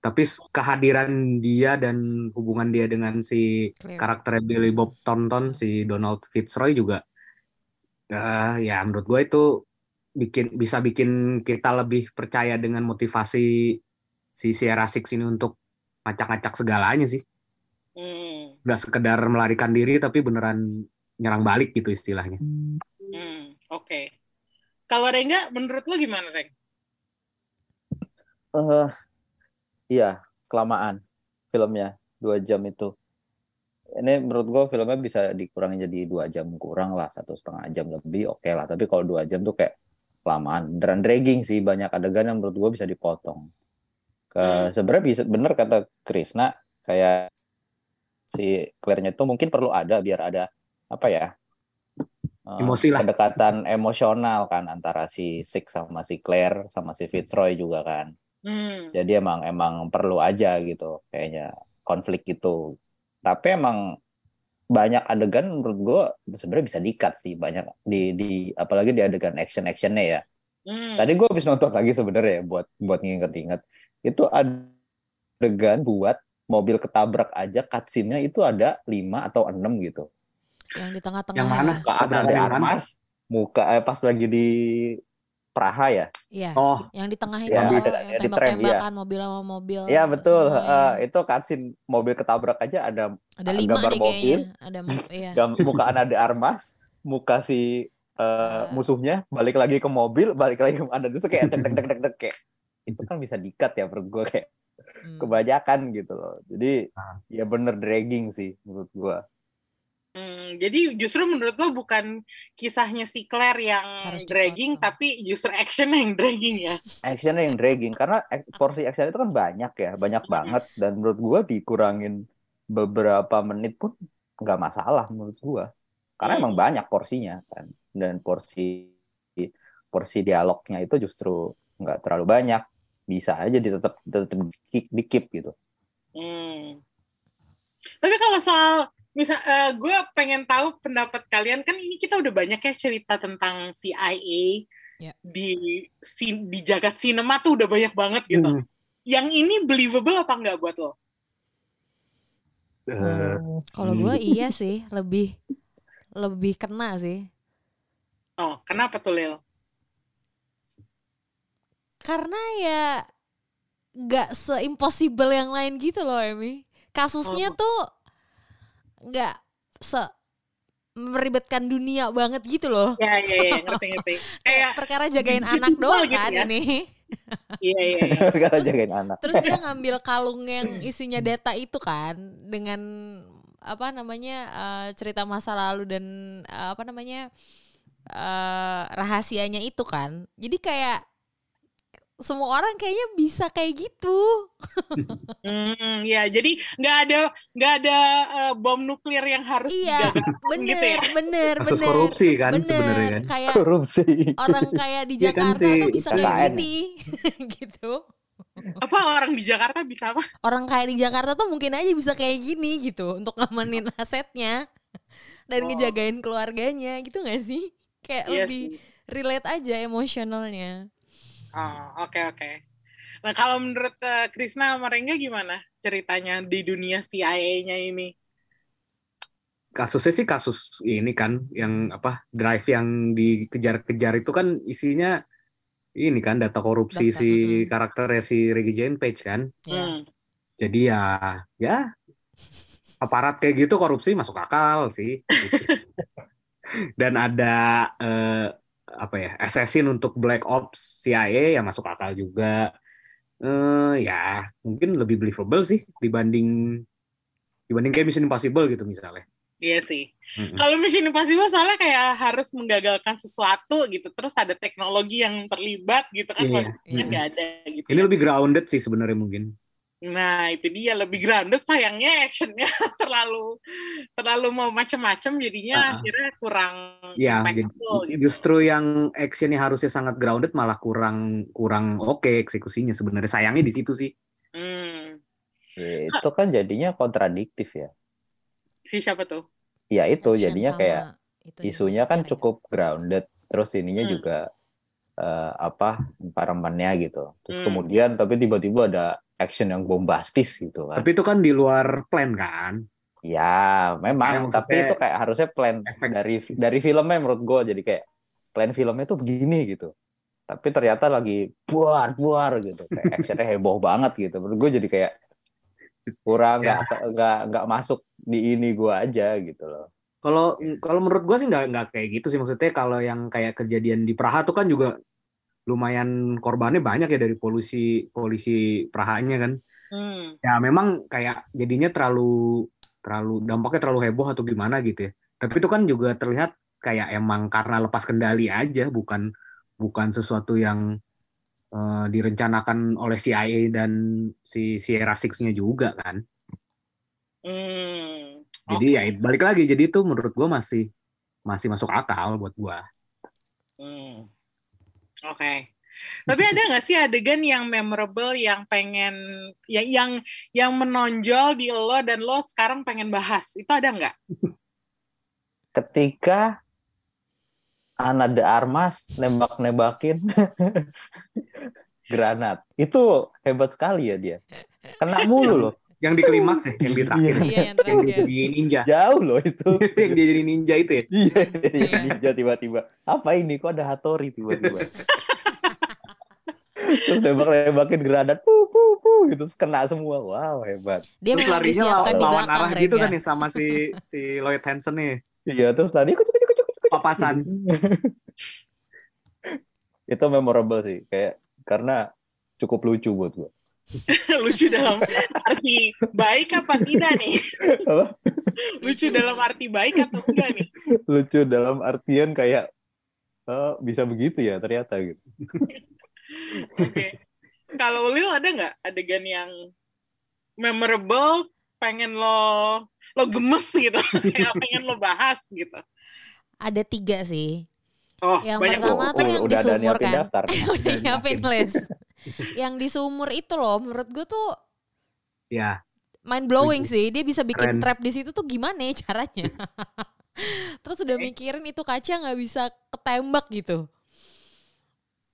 Tapi 0.00 0.24
kehadiran 0.48 1.38
dia 1.44 1.76
dan 1.76 2.28
hubungan 2.32 2.72
dia 2.72 2.88
dengan 2.88 3.20
si 3.20 3.68
Clear. 3.76 4.00
karakter 4.00 4.40
Billy 4.40 4.72
Bob 4.72 4.96
Thornton 5.04 5.52
si 5.52 5.84
Donald 5.84 6.24
Fitzroy 6.32 6.72
juga 6.72 7.04
eh, 8.08 8.54
ya 8.64 8.80
menurut 8.80 9.04
gue 9.04 9.20
itu 9.28 9.42
bikin 10.16 10.56
bisa 10.56 10.80
bikin 10.80 11.40
kita 11.44 11.84
lebih 11.84 12.10
percaya 12.16 12.56
dengan 12.56 12.82
motivasi 12.88 13.76
si 14.32 14.48
Sierra 14.56 14.88
Six 14.88 15.12
ini 15.14 15.22
untuk 15.28 15.60
ngacak-ngacak 16.04 16.54
segalanya 16.56 17.04
sih 17.04 17.20
Hmm. 17.90 18.54
nggak 18.62 18.80
sekedar 18.86 19.18
melarikan 19.26 19.74
diri 19.74 19.98
tapi 19.98 20.22
beneran 20.22 20.86
nyerang 21.18 21.42
balik 21.42 21.74
gitu 21.76 21.90
istilahnya 21.92 22.38
Hmm. 23.10 23.58
Oke. 23.74 24.14
Kalau 24.86 25.10
Rengga, 25.10 25.50
menurut 25.50 25.82
lo 25.86 25.98
gimana, 25.98 26.30
Reng? 26.30 26.50
Eh, 28.54 28.88
iya, 29.90 30.22
kelamaan 30.46 31.02
filmnya 31.50 31.98
dua 32.22 32.38
jam 32.38 32.62
itu. 32.62 32.94
Ini 33.90 34.22
menurut 34.22 34.46
gua 34.46 34.62
filmnya 34.70 34.94
bisa 34.94 35.34
dikurangin 35.34 35.90
jadi 35.90 36.06
dua 36.06 36.30
jam 36.30 36.46
kurang 36.62 36.94
lah, 36.94 37.10
satu 37.10 37.34
setengah 37.34 37.66
jam 37.74 37.90
lebih 37.90 38.38
oke 38.38 38.46
lah. 38.46 38.70
Tapi 38.70 38.86
kalau 38.86 39.02
dua 39.02 39.26
jam 39.26 39.42
tuh 39.42 39.58
kayak 39.58 39.74
kelamaan. 40.22 40.78
Dan 40.78 41.02
dragging 41.02 41.42
sih 41.42 41.58
banyak 41.58 41.90
adegan 41.90 42.30
yang 42.30 42.38
menurut 42.38 42.54
gua 42.54 42.70
bisa 42.70 42.86
dipotong. 42.86 43.50
Ke, 44.30 44.38
Hmm. 44.38 44.70
Sebenarnya 44.70 45.02
bisa 45.02 45.22
bener 45.26 45.52
kata 45.58 45.90
Krisna 46.06 46.54
kayak 46.86 47.34
si 48.30 48.62
Claire-nya 48.78 49.10
tuh 49.10 49.26
mungkin 49.26 49.50
perlu 49.50 49.74
ada 49.74 49.98
biar 49.98 50.30
ada 50.30 50.46
apa 50.86 51.06
ya? 51.10 51.34
eh, 52.46 52.62
Emosi 52.62 52.94
lah. 52.94 53.02
Kedekatan 53.02 53.66
emosional 53.66 54.46
kan 54.46 54.70
antara 54.70 55.10
si 55.10 55.42
Six 55.42 55.74
sama 55.74 56.06
si 56.06 56.22
Claire 56.22 56.70
sama 56.70 56.94
si 56.94 57.10
Fitzroy 57.10 57.58
juga 57.58 57.82
kan. 57.82 58.14
Hmm. 58.40 58.88
Jadi 58.92 59.20
emang 59.20 59.44
emang 59.44 59.92
perlu 59.92 60.16
aja 60.20 60.56
gitu 60.64 61.04
kayaknya 61.12 61.52
konflik 61.84 62.24
itu. 62.24 62.76
Tapi 63.20 63.46
emang 63.56 64.00
banyak 64.70 65.02
adegan 65.02 65.50
menurut 65.50 65.78
gue 65.82 66.02
sebenarnya 66.38 66.66
bisa 66.70 66.80
dikat 66.80 67.18
sih 67.18 67.34
banyak 67.34 67.66
di 67.82 68.14
di 68.14 68.30
apalagi 68.54 68.94
di 68.94 69.02
adegan 69.02 69.36
action 69.36 69.66
actionnya 69.66 70.04
ya. 70.04 70.20
Hmm. 70.64 70.96
Tadi 70.96 71.12
gue 71.16 71.26
habis 71.26 71.44
nonton 71.44 71.72
lagi 71.72 71.92
sebenarnya 71.92 72.40
ya, 72.40 72.42
buat 72.46 72.66
buat 72.78 73.00
nginget-inget 73.02 73.60
itu 74.00 74.24
adegan 74.32 75.84
buat 75.84 76.16
mobil 76.50 76.80
ketabrak 76.82 77.30
aja 77.36 77.62
cutscene-nya 77.62 78.24
itu 78.24 78.40
ada 78.42 78.80
lima 78.88 79.28
atau 79.28 79.46
enam 79.46 79.78
gitu. 79.84 80.08
Yang 80.74 80.90
di 80.96 81.00
tengah-tengah. 81.02 81.38
Yang 81.38 81.48
mana? 81.50 81.70
ya? 81.70 81.74
Muka 81.78 81.94
ada 81.94 82.16
mana? 82.22 82.40
Armas, 82.46 82.84
muka 83.30 83.62
eh, 83.74 83.82
pas 83.82 84.00
lagi 84.02 84.26
di 84.26 84.48
Praha 85.50 85.86
ya. 85.88 86.06
Iya. 86.28 86.50
oh 86.54 86.86
Yang 86.90 87.08
di 87.10 87.16
tengah 87.16 87.40
itu 87.40 87.50
Ya, 87.50 87.60
loh, 87.60 87.70
di- 87.70 87.74
yang 87.74 87.84
ya, 87.84 87.90
di 87.90 88.06
tram, 88.06 88.22
tembak-tembakan 88.22 88.92
mobil 88.94 89.18
sama 89.18 89.40
mobil. 89.42 89.82
Iya 89.86 90.02
betul. 90.06 90.44
ya. 90.46 90.60
Eh, 90.62 90.92
itu 91.04 91.18
cutscene 91.20 91.64
mobil 91.84 92.14
ketabrak 92.14 92.58
aja 92.58 92.78
ada 92.84 93.04
Ada 93.34 93.50
lima 93.50 93.74
gambar 93.74 93.90
deh 93.90 93.98
mobil. 93.98 94.38
kayaknya. 94.40 94.48
Ada 94.60 94.78
iya. 95.10 95.30
muka 95.66 95.82
ada 95.84 96.16
Armas, 96.16 96.60
muka 97.00 97.40
si 97.40 97.90
eh, 98.16 98.62
musuhnya 98.70 99.24
balik 99.28 99.56
lagi 99.56 99.76
ke 99.76 99.88
mobil, 99.88 100.32
balik 100.32 100.60
lagi 100.60 100.76
ke 100.76 100.84
ada 100.86 101.08
itu 101.08 101.24
kayak 101.24 101.48
deg 101.48 101.60
deg 101.60 101.72
deg 101.72 101.86
deg 101.88 101.98
deg 102.00 102.14
kayak 102.16 102.36
itu 102.82 103.00
kan 103.02 103.16
bisa 103.16 103.34
dikat 103.34 103.72
ya 103.74 103.84
menurut 103.86 104.06
gue 104.08 104.24
kayak 104.28 104.48
Hmm. 104.80 105.20
kebanyakan 105.20 105.92
gitu 105.92 106.12
loh. 106.12 106.40
Jadi 106.46 106.88
Ah. 106.92 107.20
ya 107.28 107.44
bener 107.44 107.76
dragging 107.76 108.32
sih 108.32 108.56
menurut 108.62 108.88
gue. 108.90 109.16
Hmm, 110.10 110.58
jadi 110.58 110.98
justru 110.98 111.22
menurut 111.22 111.54
lo 111.54 111.70
bukan 111.70 112.26
kisahnya 112.58 113.06
si 113.06 113.30
Claire 113.30 113.62
yang 113.62 113.86
Harus 114.02 114.26
dragging, 114.26 114.74
dipotong. 114.74 114.82
tapi 114.82 115.22
justru 115.22 115.54
action 115.54 115.86
yang 115.94 116.18
dragging 116.18 116.56
ya. 116.66 116.74
Actionnya 117.06 117.46
yang 117.46 117.54
dragging 117.54 117.94
karena 117.94 118.18
porsi 118.58 118.82
action 118.82 119.06
itu 119.06 119.18
kan 119.22 119.30
banyak 119.30 119.72
ya, 119.78 119.92
banyak 119.94 120.24
banget 120.26 120.62
dan 120.74 120.98
menurut 120.98 121.18
gue 121.22 121.40
dikurangin 121.54 122.26
beberapa 122.66 123.38
menit 123.46 123.78
pun 123.78 123.94
nggak 124.42 124.58
masalah 124.58 125.06
menurut 125.14 125.38
gue. 125.38 125.64
Karena 126.18 126.34
Hmm. 126.36 126.42
emang 126.42 126.54
banyak 126.58 126.84
porsinya 126.90 127.38
kan 127.46 127.70
dan 127.94 128.18
porsi 128.18 128.90
porsi 129.90 130.18
dialognya 130.26 130.78
itu 130.82 131.06
justru 131.06 131.54
nggak 131.78 132.02
terlalu 132.02 132.26
banyak. 132.26 132.62
Bisa 133.06 133.38
aja 133.38 133.58
ditetap 133.62 133.94
tetap 134.02 134.28
di 134.70 134.78
di 134.90 135.02
keep 135.06 135.30
gitu. 135.30 135.54
Hmm. 136.14 136.82
Tapi 138.02 138.16
kalau 138.18 138.38
soal 138.42 138.74
misal 139.18 139.38
gue 139.82 139.96
pengen 140.16 140.42
tahu 140.46 140.78
pendapat 140.84 141.22
kalian 141.32 141.60
kan 141.66 141.74
ini 141.76 141.98
kita 142.02 142.14
udah 142.22 142.30
banyak 142.30 142.60
ya 142.62 142.72
cerita 142.74 143.14
tentang 143.18 143.74
CIA 143.74 144.42
Ya. 145.00 145.14
di 145.24 145.48
si- 146.16 146.44
di 146.52 146.58
jagat 146.68 146.94
sinema 147.02 147.40
tuh 147.44 147.52
udah 147.58 147.68
banyak 147.74 147.92
banget 147.96 148.24
gitu. 148.28 148.48
Hmm. 148.48 148.64
Yang 149.04 149.26
ini 149.40 149.54
believable 149.68 150.16
apa 150.22 150.32
enggak 150.38 150.56
buat 150.62 150.76
lo? 150.82 150.90
Eh, 152.90 153.36
Kalau 153.76 153.94
gue 154.02 154.14
iya 154.30 154.48
sih, 154.50 154.74
lebih 154.96 155.26
lebih 156.22 156.54
kena 156.62 156.88
sih. 157.04 157.18
Oh, 158.44 158.54
kenapa 158.68 158.96
tuh 159.04 159.12
Lil? 159.16 159.32
Karena 162.06 162.40
ya 162.64 162.80
nggak 163.90 164.28
se-impossible 164.44 165.30
yang 165.34 165.50
lain 165.50 165.74
gitu 165.82 166.00
loh, 166.06 166.20
Emi. 166.22 166.66
Kasusnya 166.96 167.48
Oh. 167.50 167.58
tuh 167.60 167.76
nggak 169.00 169.34
se 169.80 170.02
meribetkan 170.94 171.64
dunia 171.64 172.10
banget 172.10 172.42
gitu 172.44 172.66
loh. 172.68 172.98
Ya, 172.98 173.22
ya, 173.22 173.36
ya, 173.40 173.56
ngerti 173.66 173.86
ngerti. 173.94 174.14
Kayak, 174.42 174.70
Perkara 174.74 175.04
jagain 175.06 175.46
anak 175.46 175.74
doang 175.78 176.04
gitu 176.04 176.18
kan 176.18 176.32
ya. 176.34 176.44
ini. 176.44 176.84
iya, 177.64 177.80
iya, 177.80 178.00
iya. 178.10 178.20
Karena 178.30 178.58
jagain 178.60 178.92
anak. 178.92 179.16
Terus 179.22 179.36
dia 179.40 179.56
ngambil 179.56 179.96
kalung 180.02 180.42
yang 180.46 180.82
isinya 180.82 181.22
data 181.22 181.54
itu 181.54 181.78
kan 181.78 182.18
dengan 182.46 182.80
apa 183.60 183.92
namanya 183.92 184.38
eh, 184.50 184.88
cerita 184.96 185.22
masa 185.28 185.52
lalu 185.54 185.84
dan 185.86 186.04
eh, 186.44 186.68
apa 186.74 186.82
namanya 186.82 187.30
eh, 188.10 188.82
rahasianya 188.90 189.62
itu 189.62 189.86
kan. 189.86 190.26
Jadi 190.36 190.56
kayak 190.58 191.06
semua 192.20 192.48
orang 192.54 192.76
kayaknya 192.76 193.06
bisa 193.16 193.48
kayak 193.48 193.74
gitu. 193.78 194.18
Hmm, 195.40 196.04
ya, 196.04 196.28
jadi 196.28 196.52
nggak 196.76 196.96
ada 197.06 197.18
nggak 197.56 197.72
ada 197.80 197.96
eh, 198.28 198.52
bom 198.54 198.76
nuklir 198.78 199.24
yang 199.24 199.40
harus 199.42 199.72
Iya, 199.72 200.12
digagalkan 200.12 200.44
bener, 200.46 200.68
gitu 200.68 200.84
ya. 200.84 201.00
bener, 201.10 201.54
kasus 201.56 201.70
bener. 201.72 201.88
korupsi 201.88 202.28
kan 202.36 202.52
bener. 202.52 202.66
sebenarnya 202.68 203.08
kan 203.10 203.22
Kayak 203.26 203.52
Korupsi. 203.56 204.04
orang 204.36 204.66
kayak 204.70 205.02
di 205.02 205.14
Iya 205.16 205.30
kan 205.32 205.44
Jakarta 205.56 205.64
si 205.66 205.80
tuh 205.80 205.88
bisa 205.90 206.08
kayak 206.12 206.28
KKN. 206.28 206.52
gini, 206.52 206.74
gitu. 207.56 207.92
Apa 208.76 208.98
orang 209.16 209.32
di 209.32 209.42
Jakarta 209.42 209.78
bisa 209.82 210.04
apa? 210.12 210.22
Orang 210.40 210.64
kayak 210.64 210.86
di 210.88 210.96
Jakarta 210.98 211.32
tuh 211.32 211.48
mungkin 211.48 211.72
aja 211.72 211.92
bisa 211.92 212.12
kayak 212.12 212.36
gini 212.38 212.70
gitu 212.82 213.16
untuk 213.16 213.32
ngamanin 213.36 213.88
asetnya 213.96 214.68
dan 215.46 215.60
Oh. 215.64 215.66
ngejagain 215.66 216.20
keluarganya 216.20 217.00
gitu 217.00 217.20
gak 217.20 217.40
sih? 217.40 217.72
Kayak 218.00 218.24
Iya 218.26 218.34
lebih 218.44 218.62
relate 219.06 219.46
aja 219.50 219.74
emosionalnya. 219.80 220.88
Oh, 221.54 222.06
oke 222.06 222.20
oke. 222.34 222.50
Nah, 223.20 223.32
kalau 223.36 223.60
menurut 223.60 223.96
eh, 224.00 224.30
Krisna 224.32 224.76
sama 224.78 224.88
Rengga 224.88 225.18
gimana 225.18 225.60
ceritanya 225.82 226.40
di 226.44 226.62
dunia 226.62 227.02
CIA-nya 227.02 227.76
ini? 227.76 228.14
kasusnya 229.70 230.12
sih 230.12 230.26
kasus 230.26 230.82
ini 230.82 231.14
kan 231.14 231.46
yang 231.54 231.94
apa 231.94 232.26
drive 232.34 232.66
yang 232.66 233.14
dikejar-kejar 233.14 234.18
itu 234.18 234.30
kan 234.34 234.58
isinya 234.66 235.22
ini 235.94 236.18
kan 236.18 236.42
data 236.42 236.58
korupsi 236.58 237.10
Daftar, 237.10 237.18
si 237.22 237.30
mm-mm. 237.30 237.68
karakternya 237.70 238.22
si 238.22 238.38
Reggie 238.50 238.74
Jane 238.74 238.98
Page 238.98 239.20
kan 239.22 239.46
Ya. 239.66 239.86
Hmm. 239.86 240.00
jadi 240.58 240.80
ya 240.92 241.02
ya 241.56 241.76
aparat 243.00 243.38
kayak 243.40 243.66
gitu 243.66 243.78
korupsi 243.78 244.12
masuk 244.12 244.36
akal 244.36 244.90
sih 244.90 245.22
gitu. 245.22 245.62
dan 247.00 247.14
ada 247.14 247.56
eh, 247.96 248.46
apa 248.90 249.16
ya 249.18 249.30
assassin 249.38 249.86
untuk 249.86 250.18
Black 250.18 250.42
Ops 250.42 251.06
CIA 251.06 251.54
ya 251.54 251.62
masuk 251.62 251.86
akal 251.86 252.14
juga 252.18 252.74
eh 253.40 254.04
ya 254.04 254.50
mungkin 254.66 254.98
lebih 254.98 255.16
believable 255.16 255.62
sih 255.64 255.86
dibanding 256.02 256.80
dibanding 257.70 257.92
kayak 257.94 258.06
Mission 258.10 258.26
Impossible 258.26 258.66
gitu 258.68 258.84
misalnya 258.84 259.24
Iya 259.60 259.84
sih. 259.84 260.08
Mm-mm. 260.40 260.56
Kalau 260.56 260.80
Mission 260.80 261.04
Impossible 261.04 261.52
soalnya 261.52 261.76
kayak 261.76 262.16
harus 262.16 262.48
menggagalkan 262.56 263.20
sesuatu 263.20 263.84
gitu, 263.92 264.08
terus 264.08 264.32
ada 264.32 264.56
teknologi 264.56 265.20
yang 265.20 265.44
terlibat 265.52 266.08
gitu 266.16 266.32
kan, 266.32 266.48
ini 266.48 266.64
Iya. 266.88 267.04
nggak 267.04 267.24
ada 267.28 267.46
gitu. 267.68 267.86
Ini 267.92 268.00
ya. 268.00 268.04
lebih 268.08 268.18
grounded 268.24 268.64
sih 268.72 268.80
sebenarnya 268.80 269.20
mungkin. 269.20 269.52
Nah, 270.00 270.48
itu 270.48 270.72
dia 270.72 270.96
lebih 270.96 271.20
grounded 271.20 271.60
sayangnya 271.60 272.24
actionnya 272.24 272.64
terlalu 273.00 273.60
terlalu 274.16 274.48
mau 274.48 274.72
macam-macam 274.72 275.36
jadinya 275.36 275.76
Ah. 275.76 275.88
akhirnya 276.00 276.30
kurang 276.40 276.74
Ya, 277.20 277.44
jadi 277.44 277.68
gitu. 277.68 278.16
justru 278.16 278.64
yang 278.64 279.12
actionnya 279.12 279.60
harusnya 279.60 279.92
sangat 279.92 280.16
grounded 280.16 280.56
malah 280.56 280.80
kurang 280.80 281.44
kurang 281.52 282.00
oke 282.00 282.32
eksekusinya 282.40 282.96
sebenarnya 282.96 283.28
sayangnya 283.28 283.60
di 283.60 283.72
situ 283.76 283.92
sih. 283.92 284.08
Hmm. 284.56 285.20
Ya, 285.76 286.08
itu 286.08 286.28
kan 286.32 286.48
jadinya 286.48 286.96
kontradiktif 286.96 287.68
ya. 287.76 287.92
Si 288.80 289.04
siapa 289.04 289.28
tuh? 289.28 289.44
Ya 289.92 290.08
itu 290.08 290.32
Action 290.32 290.48
jadinya 290.48 290.72
kayak 290.80 291.04
itu 291.44 291.60
isunya 291.76 292.08
kan 292.08 292.24
cukup 292.24 292.64
grounded, 292.72 293.28
terus 293.52 293.76
ininya 293.76 294.08
Hmm. 294.08 294.12
juga 294.16 294.38
eh, 295.20 295.52
apa 295.60 296.08
environment-nya 296.16 296.96
gitu. 296.96 297.36
Terus 297.44 297.60
Hmm. 297.60 297.66
kemudian 297.68 298.16
tapi 298.16 298.40
tiba-tiba 298.40 298.88
ada 298.88 299.20
action 299.40 299.72
yang 299.72 299.88
bombastis 299.88 300.60
gitu 300.60 300.92
kan. 300.92 301.00
Tapi 301.00 301.16
itu 301.16 301.22
kan 301.24 301.40
di 301.40 301.50
luar 301.50 302.04
plan 302.12 302.36
kan. 302.36 302.84
Ya, 303.20 303.96
Ya, 303.96 304.00
memang. 304.00 304.48
maksudnya 304.48 304.56
tapi 304.60 304.74
itu 304.80 304.94
kayak 304.96 305.16
harusnya 305.16 305.48
plan 305.48 305.76
efek. 305.80 306.08
dari 306.12 306.34
dari 306.56 306.78
filmnya 306.78 307.16
menurut 307.20 307.40
gue 307.40 307.60
jadi 307.72 307.82
kayak 307.82 308.04
plan 308.52 308.72
filmnya 308.72 309.04
tuh 309.08 309.18
begini 309.20 309.64
gitu. 309.68 309.92
Tapi 310.44 310.68
ternyata 310.72 311.06
lagi 311.08 311.48
buar 311.64 312.12
buar 312.16 312.60
gitu, 312.60 312.84
kayak 312.86 313.06
actionnya 313.20 313.46
heboh 313.48 313.76
banget 313.80 314.12
gitu. 314.18 314.36
Menurut 314.40 314.58
gue 314.68 314.70
jadi 314.80 314.88
kayak 314.88 315.12
kurang 316.24 316.64
Ya. 316.64 316.80
nggak 316.80 317.00
nggak 317.12 317.38
nggak 317.52 317.64
masuk 317.68 318.00
di 318.16 318.56
ini 318.56 318.72
gue 318.72 318.92
aja 318.92 319.36
gitu 319.36 319.64
loh. 319.68 319.86
Kalau 320.20 320.56
kalau 320.84 321.00
menurut 321.00 321.24
gua 321.24 321.36
sih 321.40 321.48
nggak 321.48 321.64
nggak 321.72 321.86
kayak 321.96 322.08
gitu 322.20 322.26
sih 322.28 322.36
maksudnya 322.36 322.72
kalau 322.76 323.00
yang 323.00 323.32
kayak 323.32 323.56
kejadian 323.56 324.04
di 324.04 324.12
Praha 324.12 324.44
tuh 324.44 324.52
kan 324.52 324.68
juga 324.68 325.00
lumayan 325.70 326.34
korbannya 326.42 326.82
banyak 326.82 327.06
ya 327.14 327.18
dari 327.22 327.38
polusi 327.38 328.10
polusi 328.10 328.86
Prahanya 328.90 329.38
kan. 329.38 329.52
Hmm. 329.90 330.38
Ya 330.42 330.58
memang 330.58 331.06
kayak 331.06 331.50
jadinya 331.54 331.90
terlalu 331.94 332.66
terlalu 333.00 333.46
dampaknya 333.46 333.80
terlalu 333.86 334.00
heboh 334.10 334.28
atau 334.34 334.42
gimana 334.42 334.82
gitu 334.82 335.08
ya. 335.08 335.10
Tapi 335.40 335.54
itu 335.62 335.68
kan 335.70 335.82
juga 335.86 336.18
terlihat 336.18 336.58
kayak 336.82 337.14
emang 337.14 337.46
karena 337.48 337.80
lepas 337.84 338.02
kendali 338.04 338.50
aja 338.50 338.88
bukan 338.90 339.30
bukan 339.76 340.08
sesuatu 340.12 340.56
yang 340.56 340.98
eh, 341.72 342.06
direncanakan 342.12 342.98
oleh 342.98 343.16
CIA 343.16 343.72
dan 343.72 343.90
si 344.42 344.76
Sierra 344.76 345.14
Six-nya 345.14 345.54
juga 345.54 345.94
kan. 345.96 346.20
Hmm. 347.40 348.44
Jadi 348.70 348.86
ya 348.94 349.02
balik 349.16 349.42
lagi 349.42 349.64
jadi 349.64 349.88
itu 349.88 350.00
menurut 350.04 350.30
gua 350.36 350.60
masih 350.60 350.92
masih 351.40 351.72
masuk 351.72 351.88
akal 351.88 352.36
buat 352.36 352.54
gua. 352.54 352.84
Hmm. 353.80 354.28
Oke. 355.28 355.76
Tapi 356.24 356.42
ada 356.46 356.60
nggak 356.70 356.84
sih 356.86 356.96
adegan 356.96 357.42
yang 357.42 357.66
memorable 357.66 358.32
yang 358.32 358.64
pengen 358.70 359.14
yang 359.66 359.86
yang 359.90 360.10
yang 360.54 360.72
menonjol 360.72 361.58
di 361.58 361.68
lo 361.68 361.98
dan 362.00 362.22
lo 362.22 362.40
sekarang 362.46 362.86
pengen 362.86 363.10
bahas? 363.12 363.52
Itu 363.58 363.68
ada 363.74 363.90
nggak? 363.90 364.14
Ketika 365.74 366.62
Ana 368.00 368.32
de 368.32 368.40
Armas 368.40 369.12
nembak-nembakin 369.20 370.24
granat, 372.12 372.64
itu 372.80 373.28
hebat 373.44 373.76
sekali 373.76 374.08
ya 374.08 374.16
dia. 374.16 374.38
Kena 374.96 375.28
mulu 375.28 375.54
loh, 375.68 375.74
Yang 376.00 376.14
di 376.16 376.22
klimaks 376.24 376.64
ya, 376.64 376.72
yang 376.80 376.94
di 376.96 377.02
terakhir. 377.04 377.34
Iya, 377.36 377.44
yang 377.44 377.44
yang 377.44 377.76
dia 377.76 377.84
terakhir. 377.84 378.24
jadi 378.24 378.48
ninja. 378.48 378.80
jauh 378.88 379.20
loh 379.20 379.36
itu. 379.44 379.70
yang 380.00 380.12
dia 380.16 380.26
jadi 380.32 380.42
ninja 380.48 380.74
itu 380.80 380.92
ya. 380.96 381.02
Iya, 381.12 381.40
Iya. 381.60 381.90
ninja 382.08 382.30
tiba-tiba. 382.32 382.80
Apa 383.04 383.36
ini? 383.36 383.60
Kok 383.60 383.76
ada 383.76 383.84
Hattori 383.84 384.32
tiba-tiba? 384.32 384.80
Terus 386.80 387.20
nembak-nembakin 387.22 388.00
granat, 388.02 388.42
pu 388.42 388.66
pu 388.72 388.80
pu 388.98 389.12
gitu, 389.30 389.44
kena 389.54 389.84
semua. 389.86 390.18
Wow, 390.18 390.64
hebat. 390.64 391.04
Dia 391.22 391.36
Terus 391.36 391.46
larinya 391.52 391.84
lawan, 392.02 392.16
di 392.16 392.24
lawan 392.24 392.48
arah 392.48 392.70
gitu 392.74 392.96
kan 392.98 393.10
ya 393.12 393.20
sama 393.22 393.46
si 393.52 393.92
si 394.02 394.40
Lloyd 394.40 394.64
Hansen 394.64 394.96
nih. 394.96 395.14
Iya, 395.46 395.76
terus 395.76 395.92
tadi 395.92 396.16
kucuk, 396.16 396.32
kucuk, 396.32 396.48
kucuk, 396.50 396.64
kucuk. 396.66 396.90
Papasan. 396.90 397.44
itu 400.10 400.24
memorable 400.26 400.82
sih, 400.82 401.06
kayak 401.06 401.38
karena 401.62 402.10
cukup 402.58 402.82
lucu 402.90 403.14
buat 403.14 403.32
gua. 403.36 403.50
Lucu 404.44 404.66
dalam 404.70 404.98
arti 405.46 405.90
baik 406.14 406.48
apa 406.54 406.74
tidak 406.82 407.12
nih? 407.18 407.42
Apa? 407.86 408.06
Lucu 408.82 409.06
dalam 409.10 409.36
arti 409.38 409.66
baik 409.66 409.94
atau 410.06 410.20
tidak 410.30 410.48
nih? 410.54 410.66
Lucu 411.10 411.40
dalam 411.46 411.82
artian 411.82 412.30
kayak 412.30 412.70
oh, 413.50 413.78
bisa 413.82 414.06
begitu 414.06 414.46
ya 414.46 414.62
ternyata 414.62 414.98
gitu. 415.02 415.22
Oke. 416.78 417.18
Kalau 417.74 418.10
Ulil 418.10 418.26
ada 418.30 418.48
nggak 418.50 418.74
adegan 418.82 419.24
yang 419.26 419.50
memorable 420.58 421.46
pengen 421.78 422.18
lo 422.18 422.84
lo 423.18 423.24
gemes 423.26 423.66
gitu, 423.74 423.98
kayak 424.34 424.54
pengen 424.54 424.82
lo 424.86 424.94
bahas 424.98 425.42
gitu? 425.50 425.78
Ada 426.60 426.82
tiga 426.86 427.26
sih. 427.26 427.66
Oh, 428.20 428.36
Yang 428.44 428.60
pertama 428.60 429.16
tuh 429.16 429.24
yang 429.24 429.42
udah 429.42 429.58
ada 429.58 429.64
di 429.64 429.72
sumur 429.80 429.96
nyiapin 429.96 430.04
kan. 430.04 430.16
daftar. 430.20 430.42
Udah 430.76 430.94
nyiapin 431.00 431.40
list. 431.40 431.80
yang 432.60 432.76
di 432.80 432.88
sumur 432.88 433.28
itu 433.32 433.54
loh 433.56 433.80
menurut 433.80 434.08
gue 434.10 434.24
tuh 434.26 434.48
Ya, 435.50 435.82
mind 436.22 436.46
blowing 436.46 436.84
Setuju. 436.84 436.92
sih. 436.92 437.04
Dia 437.10 437.22
bisa 437.26 437.42
bikin 437.42 437.74
Keren. 437.74 437.80
trap 437.82 437.98
di 437.98 438.10
situ 438.14 438.30
tuh 438.30 438.46
gimana 438.46 438.80
ya 438.86 438.94
caranya? 439.02 439.50
Terus 440.82 440.98
udah 441.04 441.18
mikirin 441.18 441.64
itu 441.66 441.82
kaca 441.82 442.14
nggak 442.22 442.38
bisa 442.38 442.62
ketembak 442.92 443.46
gitu. 443.50 443.90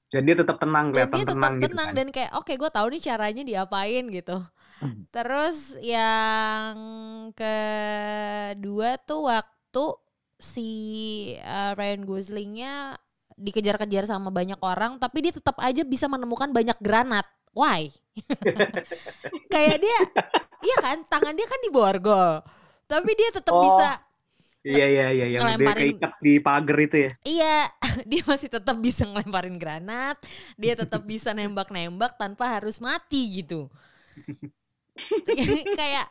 dan 0.06 0.22
dia 0.22 0.36
tetap 0.38 0.56
tenang, 0.62 0.86
Dan 0.94 0.94
kelihatan 0.94 1.18
dia 1.18 1.26
tetap 1.26 1.34
tenang, 1.34 1.54
tenang, 1.58 1.62
gitu 1.62 1.76
kan. 1.82 1.96
dan 1.98 2.06
kayak 2.14 2.30
oke 2.38 2.52
gue 2.54 2.70
tahu 2.70 2.86
nih 2.94 3.02
caranya 3.02 3.42
diapain 3.42 4.04
gitu. 4.08 4.36
Hmm. 4.80 5.02
Terus 5.10 5.58
yang 5.82 6.76
kedua 7.32 8.90
tuh 9.02 9.20
waktu 9.28 9.84
si 10.36 10.70
uh, 11.40 11.72
Ryan 11.74 12.02
Goslingnya 12.04 12.74
dikejar-kejar 13.36 14.08
sama 14.08 14.32
banyak 14.32 14.56
orang, 14.58 14.96
tapi 14.96 15.20
dia 15.20 15.32
tetap 15.32 15.60
aja 15.60 15.84
bisa 15.84 16.08
menemukan 16.08 16.50
banyak 16.50 16.76
granat. 16.80 17.28
Why? 17.52 17.88
kayak 19.52 19.76
dia, 19.78 19.98
iya 20.60 20.76
kan, 20.80 20.98
tangan 21.04 21.32
dia 21.32 21.44
kan 21.44 21.60
di 21.60 21.70
borgol, 21.70 22.40
tapi 22.84 23.10
dia 23.12 23.30
tetap 23.30 23.52
Oh. 23.52 23.62
bisa 23.62 24.00
Iya 24.66 24.82
iya 24.82 25.06
iya 25.14 25.26
yang 25.30 25.46
dia 25.46 25.54
ngelemparin- 25.54 25.94
keikat 25.94 26.12
di 26.18 26.32
pagar 26.42 26.78
itu 26.82 26.96
ya. 26.98 27.10
Iya, 27.22 27.56
dia 28.10 28.22
masih 28.26 28.48
tetap 28.50 28.76
bisa 28.82 29.06
ngelemparin 29.06 29.56
granat, 29.56 30.18
dia 30.58 30.74
tetap 30.74 31.06
bisa 31.06 31.30
nembak-nembak 31.30 32.18
tanpa 32.18 32.50
harus 32.50 32.82
mati 32.82 33.44
gitu. 33.44 33.70
kayak 35.78 36.10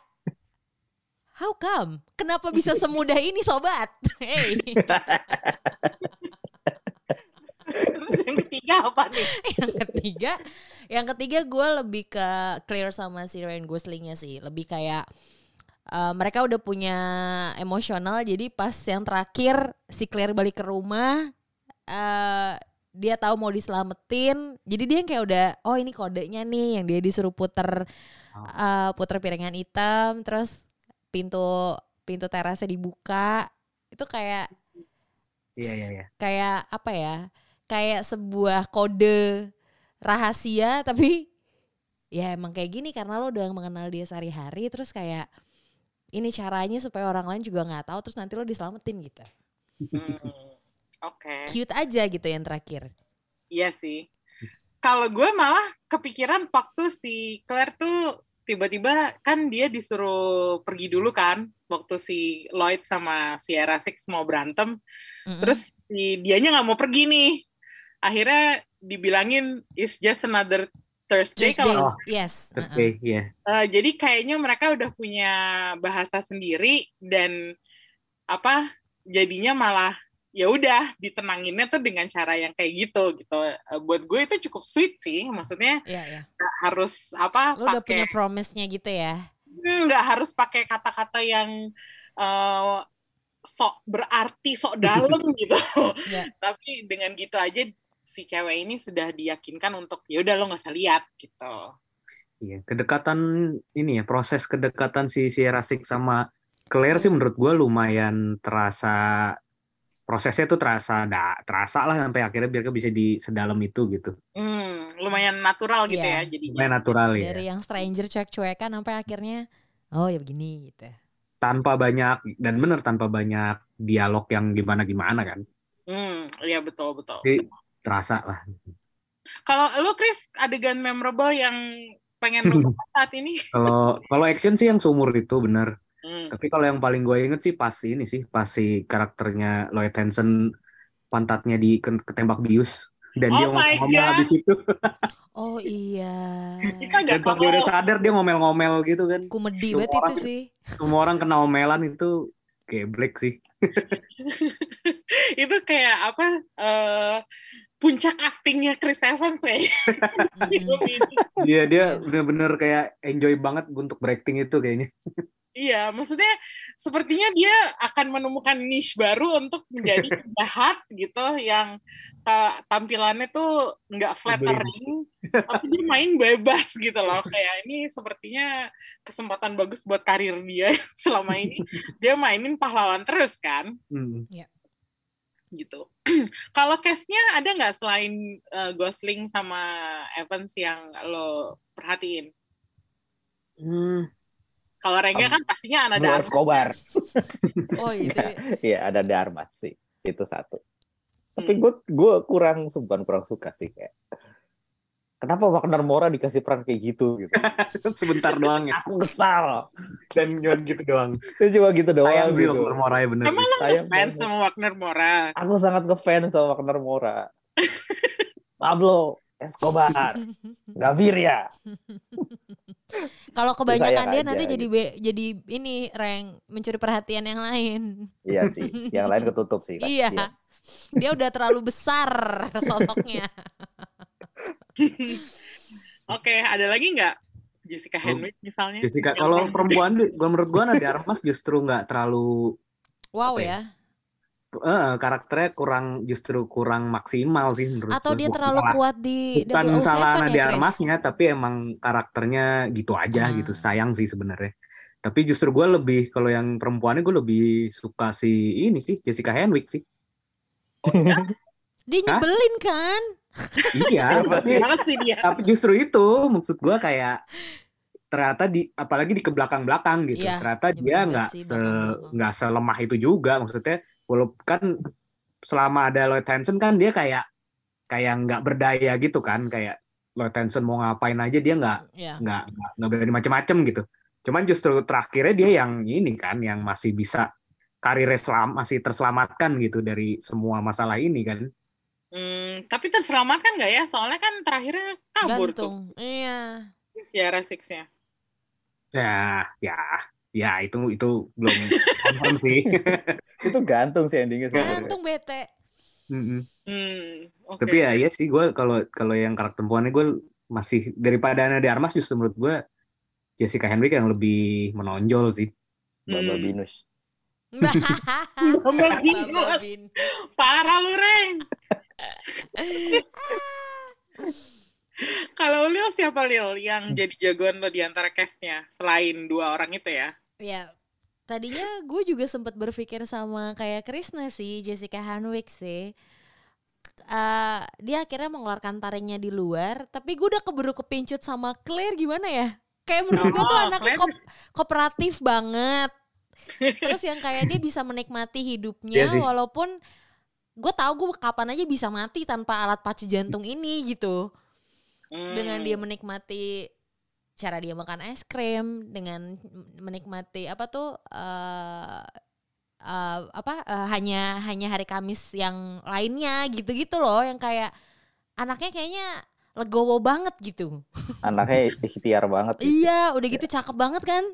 How 1.36 1.52
come? 1.52 2.00
Kenapa 2.16 2.48
bisa 2.48 2.72
semudah 2.72 3.20
ini 3.20 3.44
sobat? 3.44 3.92
Hey, 4.16 4.56
Terus 8.06 8.22
yang 8.22 8.38
ketiga 8.46 8.74
apa 8.86 9.02
nih? 9.10 9.26
yang 9.58 9.72
ketiga, 9.84 10.32
yang 10.86 11.06
ketiga 11.14 11.38
gue 11.42 11.66
lebih 11.82 12.04
ke 12.06 12.28
clear 12.70 12.94
sama 12.94 13.26
si 13.26 13.42
Ryan 13.42 13.66
Goslingnya 13.66 14.14
sih, 14.14 14.38
lebih 14.38 14.70
kayak 14.70 15.04
eh, 15.90 16.12
mereka 16.14 16.46
udah 16.46 16.60
punya 16.62 16.98
emosional, 17.58 18.22
jadi 18.22 18.46
pas 18.54 18.72
yang 18.86 19.02
terakhir 19.02 19.74
si 19.90 20.06
Claire 20.06 20.32
balik 20.32 20.62
ke 20.62 20.64
rumah, 20.64 21.30
eh 21.86 22.54
dia 22.96 23.20
tahu 23.20 23.36
mau 23.36 23.52
diselamatin, 23.52 24.56
jadi 24.64 24.82
dia 24.88 24.96
yang 25.04 25.08
kayak 25.10 25.24
udah, 25.28 25.46
oh 25.68 25.76
ini 25.76 25.92
kodenya 25.92 26.42
nih, 26.48 26.80
yang 26.80 26.84
dia 26.88 26.98
disuruh 27.04 27.34
puter 27.34 27.84
eh, 28.56 28.90
puter 28.96 29.18
piringan 29.20 29.52
hitam, 29.52 30.24
terus 30.24 30.64
pintu 31.12 31.76
pintu 32.06 32.30
terasnya 32.30 32.70
dibuka, 32.70 33.50
itu 33.90 34.04
kayak 34.06 34.48
Iya 35.56 35.72
iya 35.72 35.88
iya. 35.88 36.04
kayak 36.20 36.68
apa 36.68 36.90
ya 36.92 37.16
kayak 37.70 38.02
sebuah 38.06 38.70
kode 38.70 39.50
rahasia 40.02 40.82
tapi 40.86 41.26
ya 42.10 42.34
emang 42.36 42.52
kayak 42.54 42.70
gini 42.72 42.90
karena 42.94 43.18
lo 43.20 43.30
udah 43.34 43.50
mengenal 43.54 43.86
dia 43.90 44.06
sehari-hari 44.06 44.70
terus 44.72 44.90
kayak 44.94 45.26
ini 46.14 46.30
caranya 46.34 46.78
supaya 46.80 47.06
orang 47.10 47.26
lain 47.30 47.42
juga 47.46 47.66
nggak 47.66 47.86
tahu 47.90 48.00
terus 48.06 48.18
nanti 48.18 48.34
lo 48.38 48.44
diselamatin 48.46 48.98
gitu 49.04 49.24
Hmm, 49.92 50.56
Oke. 51.04 51.36
cute 51.44 51.72
aja 51.76 52.02
gitu 52.08 52.26
yang 52.26 52.40
terakhir 52.44 52.88
Iya 53.46 53.70
sih. 53.78 54.10
Kalau 54.82 55.06
gue 55.10 55.28
malah 55.34 55.66
kepikiran 55.90 56.50
waktu 56.50 56.82
si 56.90 57.14
Claire 57.46 57.74
tuh 57.78 58.22
tiba-tiba 58.46 59.14
kan 59.26 59.50
dia 59.50 59.66
disuruh 59.66 60.62
pergi 60.62 60.86
dulu 60.86 61.10
kan 61.10 61.50
waktu 61.66 61.94
si 61.98 62.18
Lloyd 62.54 62.86
sama 62.86 63.38
Sierra 63.42 63.82
Six 63.82 64.06
mau 64.06 64.22
berantem 64.22 64.78
Mm-mm. 65.26 65.40
terus 65.42 65.66
si 65.90 66.22
dianya 66.22 66.54
nggak 66.54 66.66
mau 66.66 66.78
pergi 66.78 67.10
nih 67.10 67.28
akhirnya 67.98 68.60
dibilangin 68.78 69.64
it's 69.72 69.96
just 69.96 70.22
another 70.22 70.68
Thursday, 71.06 71.54
Tuesday 71.54 71.62
kalau 71.62 71.90
Oh. 71.90 71.94
yes 72.04 72.50
uh-uh. 72.50 72.66
kayak 72.74 72.98
iya. 72.98 73.22
Eh, 73.30 73.64
jadi 73.70 73.90
kayaknya 73.94 74.36
mereka 74.36 74.74
udah 74.74 74.90
punya 74.90 75.32
bahasa 75.78 76.18
sendiri 76.18 76.90
dan 76.98 77.54
apa 78.26 78.74
jadinya 79.06 79.54
malah 79.54 79.94
ya 80.34 80.50
udah 80.50 80.92
ditenanginnya 80.98 81.70
tuh 81.70 81.78
dengan 81.78 82.10
cara 82.10 82.34
yang 82.34 82.50
kayak 82.52 82.72
gitu 82.90 83.22
gitu 83.22 83.38
Eh, 83.38 83.54
buat 83.80 84.02
gue 84.02 84.20
itu 84.26 84.50
cukup 84.50 84.66
sweet 84.66 84.98
sih 85.00 85.24
maksudnya 85.30 85.78
Iya, 85.86 86.02
iya. 86.04 86.20
nggak 86.26 86.54
harus 86.66 86.94
apa 87.14 87.54
Lu 87.54 87.64
udah 87.64 87.80
pakai 87.80 87.86
punya 88.02 88.06
promise-nya 88.10 88.64
gitu 88.66 88.90
ya. 88.90 89.30
Hmm, 89.46 89.86
nggak 89.86 90.04
harus 90.04 90.34
pakai 90.34 90.66
kata-kata 90.66 91.22
yang 91.22 91.70
eh, 92.18 92.76
sok 93.46 93.78
berarti 93.86 94.58
sok 94.58 94.74
dalam 94.76 95.22
gitu 95.40 95.54
Iya. 96.10 96.34
tapi 96.42 96.82
dengan 96.90 97.14
gitu 97.14 97.38
aja 97.38 97.62
si 98.16 98.24
cewek 98.24 98.64
ini 98.64 98.80
sudah 98.80 99.12
diyakinkan 99.12 99.76
untuk 99.76 100.00
ya 100.08 100.24
udah 100.24 100.34
lo 100.40 100.48
nggak 100.48 100.62
usah 100.64 100.72
lihat 100.72 101.04
gitu 101.20 101.76
Iya, 102.36 102.60
kedekatan 102.68 103.16
ini 103.72 103.96
ya, 103.96 104.04
proses 104.04 104.44
kedekatan 104.44 105.08
si 105.08 105.32
Sierra 105.32 105.64
Six 105.64 105.88
sama 105.88 106.28
Claire 106.68 107.00
sih 107.00 107.08
menurut 107.08 107.32
gue 107.32 107.52
lumayan 107.56 108.36
terasa 108.44 109.32
prosesnya 110.04 110.44
tuh 110.44 110.60
terasa 110.60 111.08
da, 111.08 111.32
terasa 111.48 111.88
lah 111.88 111.96
sampai 111.96 112.22
akhirnya 112.22 112.52
biar 112.52 112.68
bisa 112.68 112.92
di 112.92 113.16
sedalam 113.16 113.56
itu 113.64 113.88
gitu. 113.88 114.12
Hmm, 114.36 114.92
lumayan 115.00 115.40
natural 115.40 115.88
gitu 115.88 116.04
Iya. 116.04 116.22
ya 116.22 116.28
jadinya 116.28 116.54
Lumayan 116.60 116.74
natural 116.76 117.10
ya. 117.16 117.24
Dari 117.32 117.44
yang 117.48 117.60
stranger 117.64 118.06
cuek-cuekan 118.06 118.70
sampai 118.70 118.94
akhirnya 119.00 119.38
oh 119.96 120.06
ya 120.12 120.20
begini 120.20 120.70
gitu. 120.70 120.92
Tanpa 121.40 121.80
banyak 121.80 122.36
dan 122.36 122.54
bener 122.60 122.84
tanpa 122.84 123.08
banyak 123.08 123.56
dialog 123.80 124.28
yang 124.28 124.52
gimana-gimana 124.52 125.24
kan. 125.24 125.40
Hmm, 125.88 126.28
iya 126.44 126.60
betul 126.60 127.00
betul. 127.00 127.24
Jadi 127.24 127.48
terasa 127.86 128.18
lah. 128.26 128.42
Kalau 129.46 129.70
lu 129.78 129.94
Chris 129.94 130.26
adegan 130.34 130.82
memorable 130.82 131.30
yang 131.30 131.54
pengen 132.18 132.50
lu 132.50 132.58
saat 132.94 133.14
ini? 133.14 133.38
Kalau 133.54 134.02
kalau 134.10 134.24
action 134.26 134.58
sih 134.58 134.66
yang 134.66 134.82
seumur 134.82 135.14
itu 135.14 135.38
bener. 135.38 135.78
Hmm. 136.02 136.26
Tapi 136.30 136.46
kalau 136.50 136.66
yang 136.66 136.78
paling 136.82 137.06
gue 137.06 137.16
inget 137.30 137.40
sih 137.42 137.54
pas 137.54 137.74
ini 137.86 138.02
sih, 138.02 138.26
pas 138.26 138.46
si 138.46 138.82
karakternya 138.90 139.70
Lloyd 139.70 139.94
Hansen 139.94 140.50
pantatnya 141.06 141.56
di 141.58 141.78
ke- 141.78 142.02
ketembak 142.02 142.42
bius 142.42 142.90
dan 143.14 143.30
dia 143.38 143.46
Oh 143.46 143.54
my 143.54 143.78
ngomel 143.78 144.02
habis 144.02 144.30
itu. 144.34 144.52
Oh 145.36 145.58
iya. 145.60 146.16
Dan 147.06 147.20
pas 147.22 147.36
dia 147.38 147.48
udah 147.52 147.64
sadar 147.64 147.96
dia 148.02 148.10
ngomel-ngomel 148.10 148.82
gitu 148.88 149.04
kan. 149.06 149.22
Kumedi 149.30 149.76
banget 149.76 149.92
itu 149.92 150.14
sih. 150.24 150.40
Semua 150.66 151.06
orang 151.06 151.16
kena 151.22 151.44
omelan 151.44 151.82
itu 151.86 152.32
geblek 152.66 153.14
sih. 153.20 153.38
itu 155.42 155.56
kayak 155.68 155.96
apa? 156.12 156.26
eh 156.60 157.16
puncak 157.76 158.16
aktingnya 158.16 158.74
Chris 158.80 159.00
Evans 159.04 159.40
ya. 159.44 159.56
ini. 159.60 160.96
Iya 161.46 161.62
dia 161.68 161.84
bener-bener 162.00 162.56
kayak 162.56 162.96
enjoy 163.04 163.36
banget 163.36 163.68
untuk 163.68 164.00
berakting 164.00 164.40
itu 164.40 164.56
kayaknya. 164.56 164.88
Iya, 165.56 165.88
maksudnya 165.88 166.28
sepertinya 166.76 167.32
dia 167.32 167.52
akan 167.80 168.12
menemukan 168.12 168.60
niche 168.60 168.92
baru 168.92 169.40
untuk 169.40 169.64
menjadi 169.72 170.04
penjahat 170.20 170.84
gitu 170.92 171.26
yang 171.40 171.80
ta- 172.20 172.60
tampilannya 172.68 173.32
tuh 173.32 173.72
nggak 173.88 174.20
flattering, 174.20 175.08
tapi 175.32 175.64
dia 175.72 175.82
main 175.88 176.20
bebas 176.20 176.76
gitu 176.76 177.00
loh. 177.00 177.24
Kayak 177.24 177.64
ini 177.64 177.88
sepertinya 177.88 178.68
kesempatan 179.00 179.56
bagus 179.56 179.80
buat 179.88 180.04
karir 180.04 180.36
dia 180.44 180.76
selama 181.04 181.40
ini. 181.40 181.64
Dia 182.04 182.20
mainin 182.20 182.60
pahlawan 182.60 183.08
terus 183.08 183.32
kan, 183.40 183.80
Hmm. 183.88 184.28
Gitu. 185.54 185.86
Kalau 186.56 186.78
case-nya 186.82 187.38
ada 187.38 187.50
nggak 187.54 187.74
selain 187.78 188.42
eh, 188.42 188.72
Gosling 188.74 189.30
sama 189.30 189.60
Evans 190.18 190.52
yang 190.58 190.90
lo 191.06 191.60
perhatiin? 191.76 192.32
Hmm. 193.56 194.10
Kalau 194.86 194.98
Rengga 195.02 195.26
kan 195.32 195.42
pastinya 195.42 195.90
Blue 195.98 196.06
Darma. 196.06 196.22
Escobar. 196.22 196.68
Oh 197.82 197.90
itu. 197.90 198.22
Iya, 198.62 198.78
ada 198.88 199.02
Darmas 199.02 199.50
sih. 199.56 199.74
Itu 200.04 200.22
satu. 200.22 200.60
Hmm. 200.60 201.42
Tapi 201.42 201.52
gue 201.58 201.72
gue 201.90 202.14
kurang 202.28 202.70
bukan 202.70 203.02
kurang 203.02 203.24
suka 203.26 203.50
sih 203.56 203.72
kayak. 203.72 203.96
Kenapa 205.26 205.50
Wagner 205.50 205.82
Mora 205.82 206.06
dikasih 206.06 206.38
peran 206.38 206.62
kayak 206.62 206.94
gitu 206.94 207.18
gitu. 207.18 207.34
Sebentar 208.00 208.38
doang 208.38 208.70
ya. 208.70 208.78
Aku 208.86 209.02
kesal. 209.02 209.74
Dan 210.14 210.38
cuma 210.38 210.54
gitu 210.62 210.86
doang. 210.86 211.18
Itu 211.18 211.58
cuma 211.58 211.74
gitu 211.74 211.90
doang 211.90 212.14
Sayang 212.14 212.30
sih 212.38 212.46
gitu. 212.46 212.54
Dr. 212.54 212.74
Morai 212.78 213.10
bener. 213.10 213.26
Emang 213.26 213.42
lo 213.42 213.56
ngefans 213.58 214.14
sama 214.14 214.36
Wagner 214.46 214.72
Mora? 214.78 215.34
Aku 215.34 215.58
sangat 215.58 215.82
ngefans 215.82 216.30
sama 216.30 216.54
Wagner 216.54 216.78
Mora. 216.78 217.18
Pablo 218.62 219.18
Escobar, 219.36 220.16
Gaviria. 220.80 221.52
Kalau 223.36 223.52
kebanyakan 223.52 224.08
dia 224.14 224.22
aja 224.22 224.28
nanti 224.32 224.44
jadi 224.48 224.64
gitu. 224.64 224.72
be- 224.72 224.96
jadi 224.96 225.26
ini 225.52 225.92
rank 225.92 226.40
mencuri 226.48 226.78
perhatian 226.80 227.28
yang 227.28 227.42
lain. 227.44 228.08
Iya 228.24 228.48
sih, 228.48 228.64
yang 228.96 229.12
lain 229.12 229.28
ketutup 229.28 229.66
sih. 229.68 229.76
Iya. 229.76 230.08
kasihan. 230.08 230.32
Dia 230.96 231.10
udah 231.12 231.28
terlalu 231.28 231.68
besar 231.68 232.08
sosoknya. 232.64 233.28
Oke, 236.16 236.34
ada 236.38 236.66
lagi 236.66 236.92
nggak? 236.92 237.14
Jessica 237.66 237.98
Henwick 237.98 238.38
misalnya? 238.38 238.78
Jessica, 238.78 239.10
kalau 239.12 239.50
perempuan, 239.50 239.98
gua 240.14 240.28
menurut 240.30 240.48
gua 240.48 240.62
Nadia 240.64 240.94
Armas 240.94 241.18
justru 241.18 241.58
nggak 241.60 241.90
terlalu 241.90 242.54
Wow 243.10 243.36
ya? 243.36 243.42
ya. 243.42 243.60
eh, 244.56 244.94
karakternya 244.96 245.50
kurang 245.52 245.86
justru 246.06 246.46
kurang 246.46 246.88
maksimal 246.88 247.50
sih 247.52 247.66
menurut 247.66 247.92
Atau 247.92 248.14
gua. 248.14 248.18
dia 248.18 248.28
Bukan 248.30 248.36
terlalu 248.38 248.60
salah- 248.62 248.72
kuat 248.72 248.96
di 248.96 249.18
bukan 249.42 249.64
WO7 249.66 249.84
salah 249.84 250.12
ya, 250.14 250.20
Nadia? 250.22 250.44
Armasnya 250.48 250.94
tapi 250.96 251.22
emang 251.28 251.54
karakternya 251.76 252.46
gitu 252.70 252.92
aja 252.94 253.26
Ah. 253.26 253.34
gitu 253.34 253.52
sayang 253.52 253.92
sih 253.92 254.06
sebenarnya 254.06 254.54
tapi 254.96 255.22
justru 255.22 255.52
gue 255.52 255.66
lebih 255.70 256.08
kalau 256.08 256.26
yang 256.26 256.56
perempuannya 256.56 257.04
gue 257.04 257.14
lebih 257.14 257.44
suka 257.70 258.10
si 258.10 258.26
ini 258.64 258.80
sih 258.80 258.98
Jessica 258.98 259.30
Henwick 259.30 259.68
sih 259.68 259.82
Oh, 260.82 260.90
iya? 260.94 261.14
Dia 261.86 262.00
Hah? 262.02 262.18
nyebelin 262.18 262.54
kan? 262.58 263.02
Iya 263.90 264.20
tapi 264.38 264.56
dia. 265.04 265.16
tapi 265.20 265.40
justru 265.44 265.76
itu 265.76 266.06
maksud 266.32 266.56
gue 266.58 266.76
kayak 266.76 267.24
ternyata 268.06 268.46
di 268.46 268.70
apalagi 268.72 269.18
di 269.18 269.22
ke 269.22 269.34
belakang 269.34 269.66
belakang 269.66 270.06
gitu 270.06 270.24
Iya, 270.24 270.38
ternyata 270.38 270.66
dia 270.72 270.98
nggak 271.04 271.28
se 271.34 271.58
nggak 272.14 272.32
selemah 272.32 272.78
itu 272.78 272.94
juga 272.96 273.42
maksudnya 273.42 273.82
walaupun 274.06 274.38
kan 274.46 274.62
selama 275.42 275.90
ada 275.90 276.06
Lloyd 276.06 276.26
Hansen 276.26 276.56
kan 276.56 276.78
dia 276.78 276.94
kayak 276.94 277.26
kayak 277.90 278.14
nggak 278.26 278.40
berdaya 278.46 278.92
gitu 279.02 279.18
kan 279.18 279.50
kayak 279.50 279.82
Lloyd 280.14 280.32
Hansen 280.32 280.62
mau 280.62 280.78
ngapain 280.78 281.18
aja 281.18 281.38
dia 281.42 281.54
nggak 281.58 281.80
Ya. 281.98 282.14
nggak 282.22 282.42
nggak 282.54 282.70
nggak 282.78 282.88
berani 282.94 283.12
macem-macem 283.12 283.56
gitu 283.66 283.82
cuman 284.26 284.42
justru 284.46 284.74
terakhirnya 284.82 285.34
dia 285.34 285.50
yang 285.62 285.82
ini 285.86 286.14
kan 286.18 286.38
yang 286.42 286.62
masih 286.62 286.94
bisa 286.94 287.30
karirnya 287.78 288.18
selam, 288.18 288.58
masih 288.58 288.82
terselamatkan 288.82 289.54
gitu 289.62 289.78
dari 289.84 290.18
semua 290.18 290.58
masalah 290.58 290.98
ini 290.98 291.22
kan 291.22 291.46
Hmm, 292.12 292.64
tapi 292.70 292.86
terselamatkan 292.88 293.58
nggak 293.58 293.72
ya? 293.72 293.82
Soalnya 293.90 294.18
kan 294.22 294.34
terakhirnya 294.46 294.94
kabur 295.12 295.50
tuh 295.52 295.70
Gantung. 295.70 295.76
Iya. 295.98 296.38
sejarah 296.96 297.44
Six-nya. 297.44 297.84
ya 298.94 299.44
ya 299.60 299.76
ya 300.32 300.50
itu 300.64 300.78
itu 300.94 301.06
belum 301.36 301.54
confirm 302.00 302.34
sih 302.40 302.58
Itu 303.46 303.58
gantung 303.66 304.06
sih 304.08 304.18
endingnya 304.24 304.48
sebenarnya. 304.48 304.88
Gantung 304.88 305.00
bete. 305.04 305.42
Mm-mm. 306.06 306.40
Hmm, 306.66 307.30
oke. 307.50 307.60
Tapi 307.66 307.76
ya 307.82 307.90
iya 307.98 308.08
sih 308.14 308.26
gue 308.30 308.54
kalau 308.54 308.86
kalau 308.90 309.14
yang 309.14 309.34
karakter 309.34 309.62
perempuannya 309.62 309.90
gue 309.90 310.04
masih 310.46 310.94
daripada 310.94 311.50
Ana 311.50 311.58
de 311.58 311.66
Armas 311.66 311.92
justru 311.98 312.14
menurut 312.14 312.36
gue 312.38 312.54
Jessica 313.36 313.66
Henwick 313.68 313.92
yang 313.92 314.08
lebih 314.08 314.72
menonjol 314.78 315.34
sih. 315.34 315.48
Baba 316.06 316.38
Hmm. 316.38 316.42
Binus. 316.42 316.86
Baba 318.64 318.88
Binus. 319.02 319.90
Parah 320.38 320.78
lu, 320.82 320.92
Reng. 320.94 321.32
Kalau 325.36 325.68
Lil 325.68 325.92
siapa 325.92 326.24
Lil 326.24 326.56
yang 326.64 326.96
jadi 326.96 327.12
jagoan 327.20 327.60
lo 327.60 327.68
di 327.68 327.84
antara 327.84 328.08
cast-nya 328.08 328.64
selain 328.72 329.28
dua 329.28 329.52
orang 329.52 329.76
itu 329.76 329.92
ya? 329.92 330.08
Ya, 330.40 330.72
tadinya 331.28 331.64
gue 331.84 332.02
juga 332.04 332.24
sempat 332.28 332.56
berpikir 332.56 333.04
sama 333.04 333.52
kayak 333.56 333.84
Krisna 333.84 334.32
sih, 334.32 334.64
Jessica 334.64 335.00
Henwick 335.00 335.52
sih. 335.52 335.92
Eh, 337.06 337.60
dia 337.84 337.98
akhirnya 338.02 338.32
mengeluarkan 338.32 338.80
taringnya 338.80 339.20
di 339.20 339.28
luar, 339.28 339.84
tapi 339.92 340.16
gue 340.16 340.32
udah 340.32 340.42
keburu 340.42 340.72
kepincut 340.72 341.20
sama 341.20 341.52
Claire 341.60 341.94
gimana 341.94 342.26
ya? 342.32 342.48
Kayak 342.88 343.12
menurut 343.12 343.30
gue 343.36 343.44
tuh 343.44 343.58
Oh, 343.58 343.64
anaknya 343.68 343.94
ko- 344.00 344.22
kooperatif 344.56 345.20
banget. 345.20 345.92
Terus 346.80 347.02
yang 347.04 347.20
kayak 347.20 347.50
dia 347.50 347.58
bisa 347.60 347.84
menikmati 347.84 348.40
hidupnya 348.42 348.96
Iya 348.96 349.06
sih. 349.12 349.20
Gue 350.56 350.72
tahu 350.72 350.92
gue 350.96 351.08
kapan 351.16 351.52
aja 351.52 351.64
bisa 351.64 351.86
mati 351.88 352.24
tanpa 352.24 352.64
alat 352.64 352.80
pacu 352.80 353.04
jantung 353.04 353.44
ini 353.44 353.92
gitu 353.92 354.32
Hmm. 355.06 355.38
dengan 355.38 355.62
dia 355.62 355.78
menikmati 355.78 356.66
cara 357.38 357.62
dia 357.62 357.78
makan 357.78 358.10
es 358.10 358.26
krim 358.26 358.90
dengan 358.90 359.38
menikmati 359.78 360.50
apa 360.50 360.66
tuh 360.66 360.98
eh 361.14 362.02
eh, 362.82 363.20
apa 363.30 363.54
eh, 363.62 363.86
hanya 363.94 364.42
hanya 364.42 364.66
hari 364.66 364.82
Kamis 364.82 365.30
yang 365.30 365.78
lainnya 365.86 366.50
gitu-gitu 366.50 366.98
loh 366.98 367.22
yang 367.22 367.38
kayak 367.38 367.70
anaknya 368.34 368.74
kayaknya 368.74 369.06
legowo 369.54 370.02
banget 370.02 370.34
gitu 370.42 370.82
Anaknya 371.22 371.70
ikhtiar 371.78 372.26
banget. 372.26 372.58
gitu. 372.60 372.66
iya 372.82 373.14
udah 373.14 373.28
gitu 373.30 373.46
cakep 373.46 373.76
banget 373.78 374.02
kan 374.02 374.24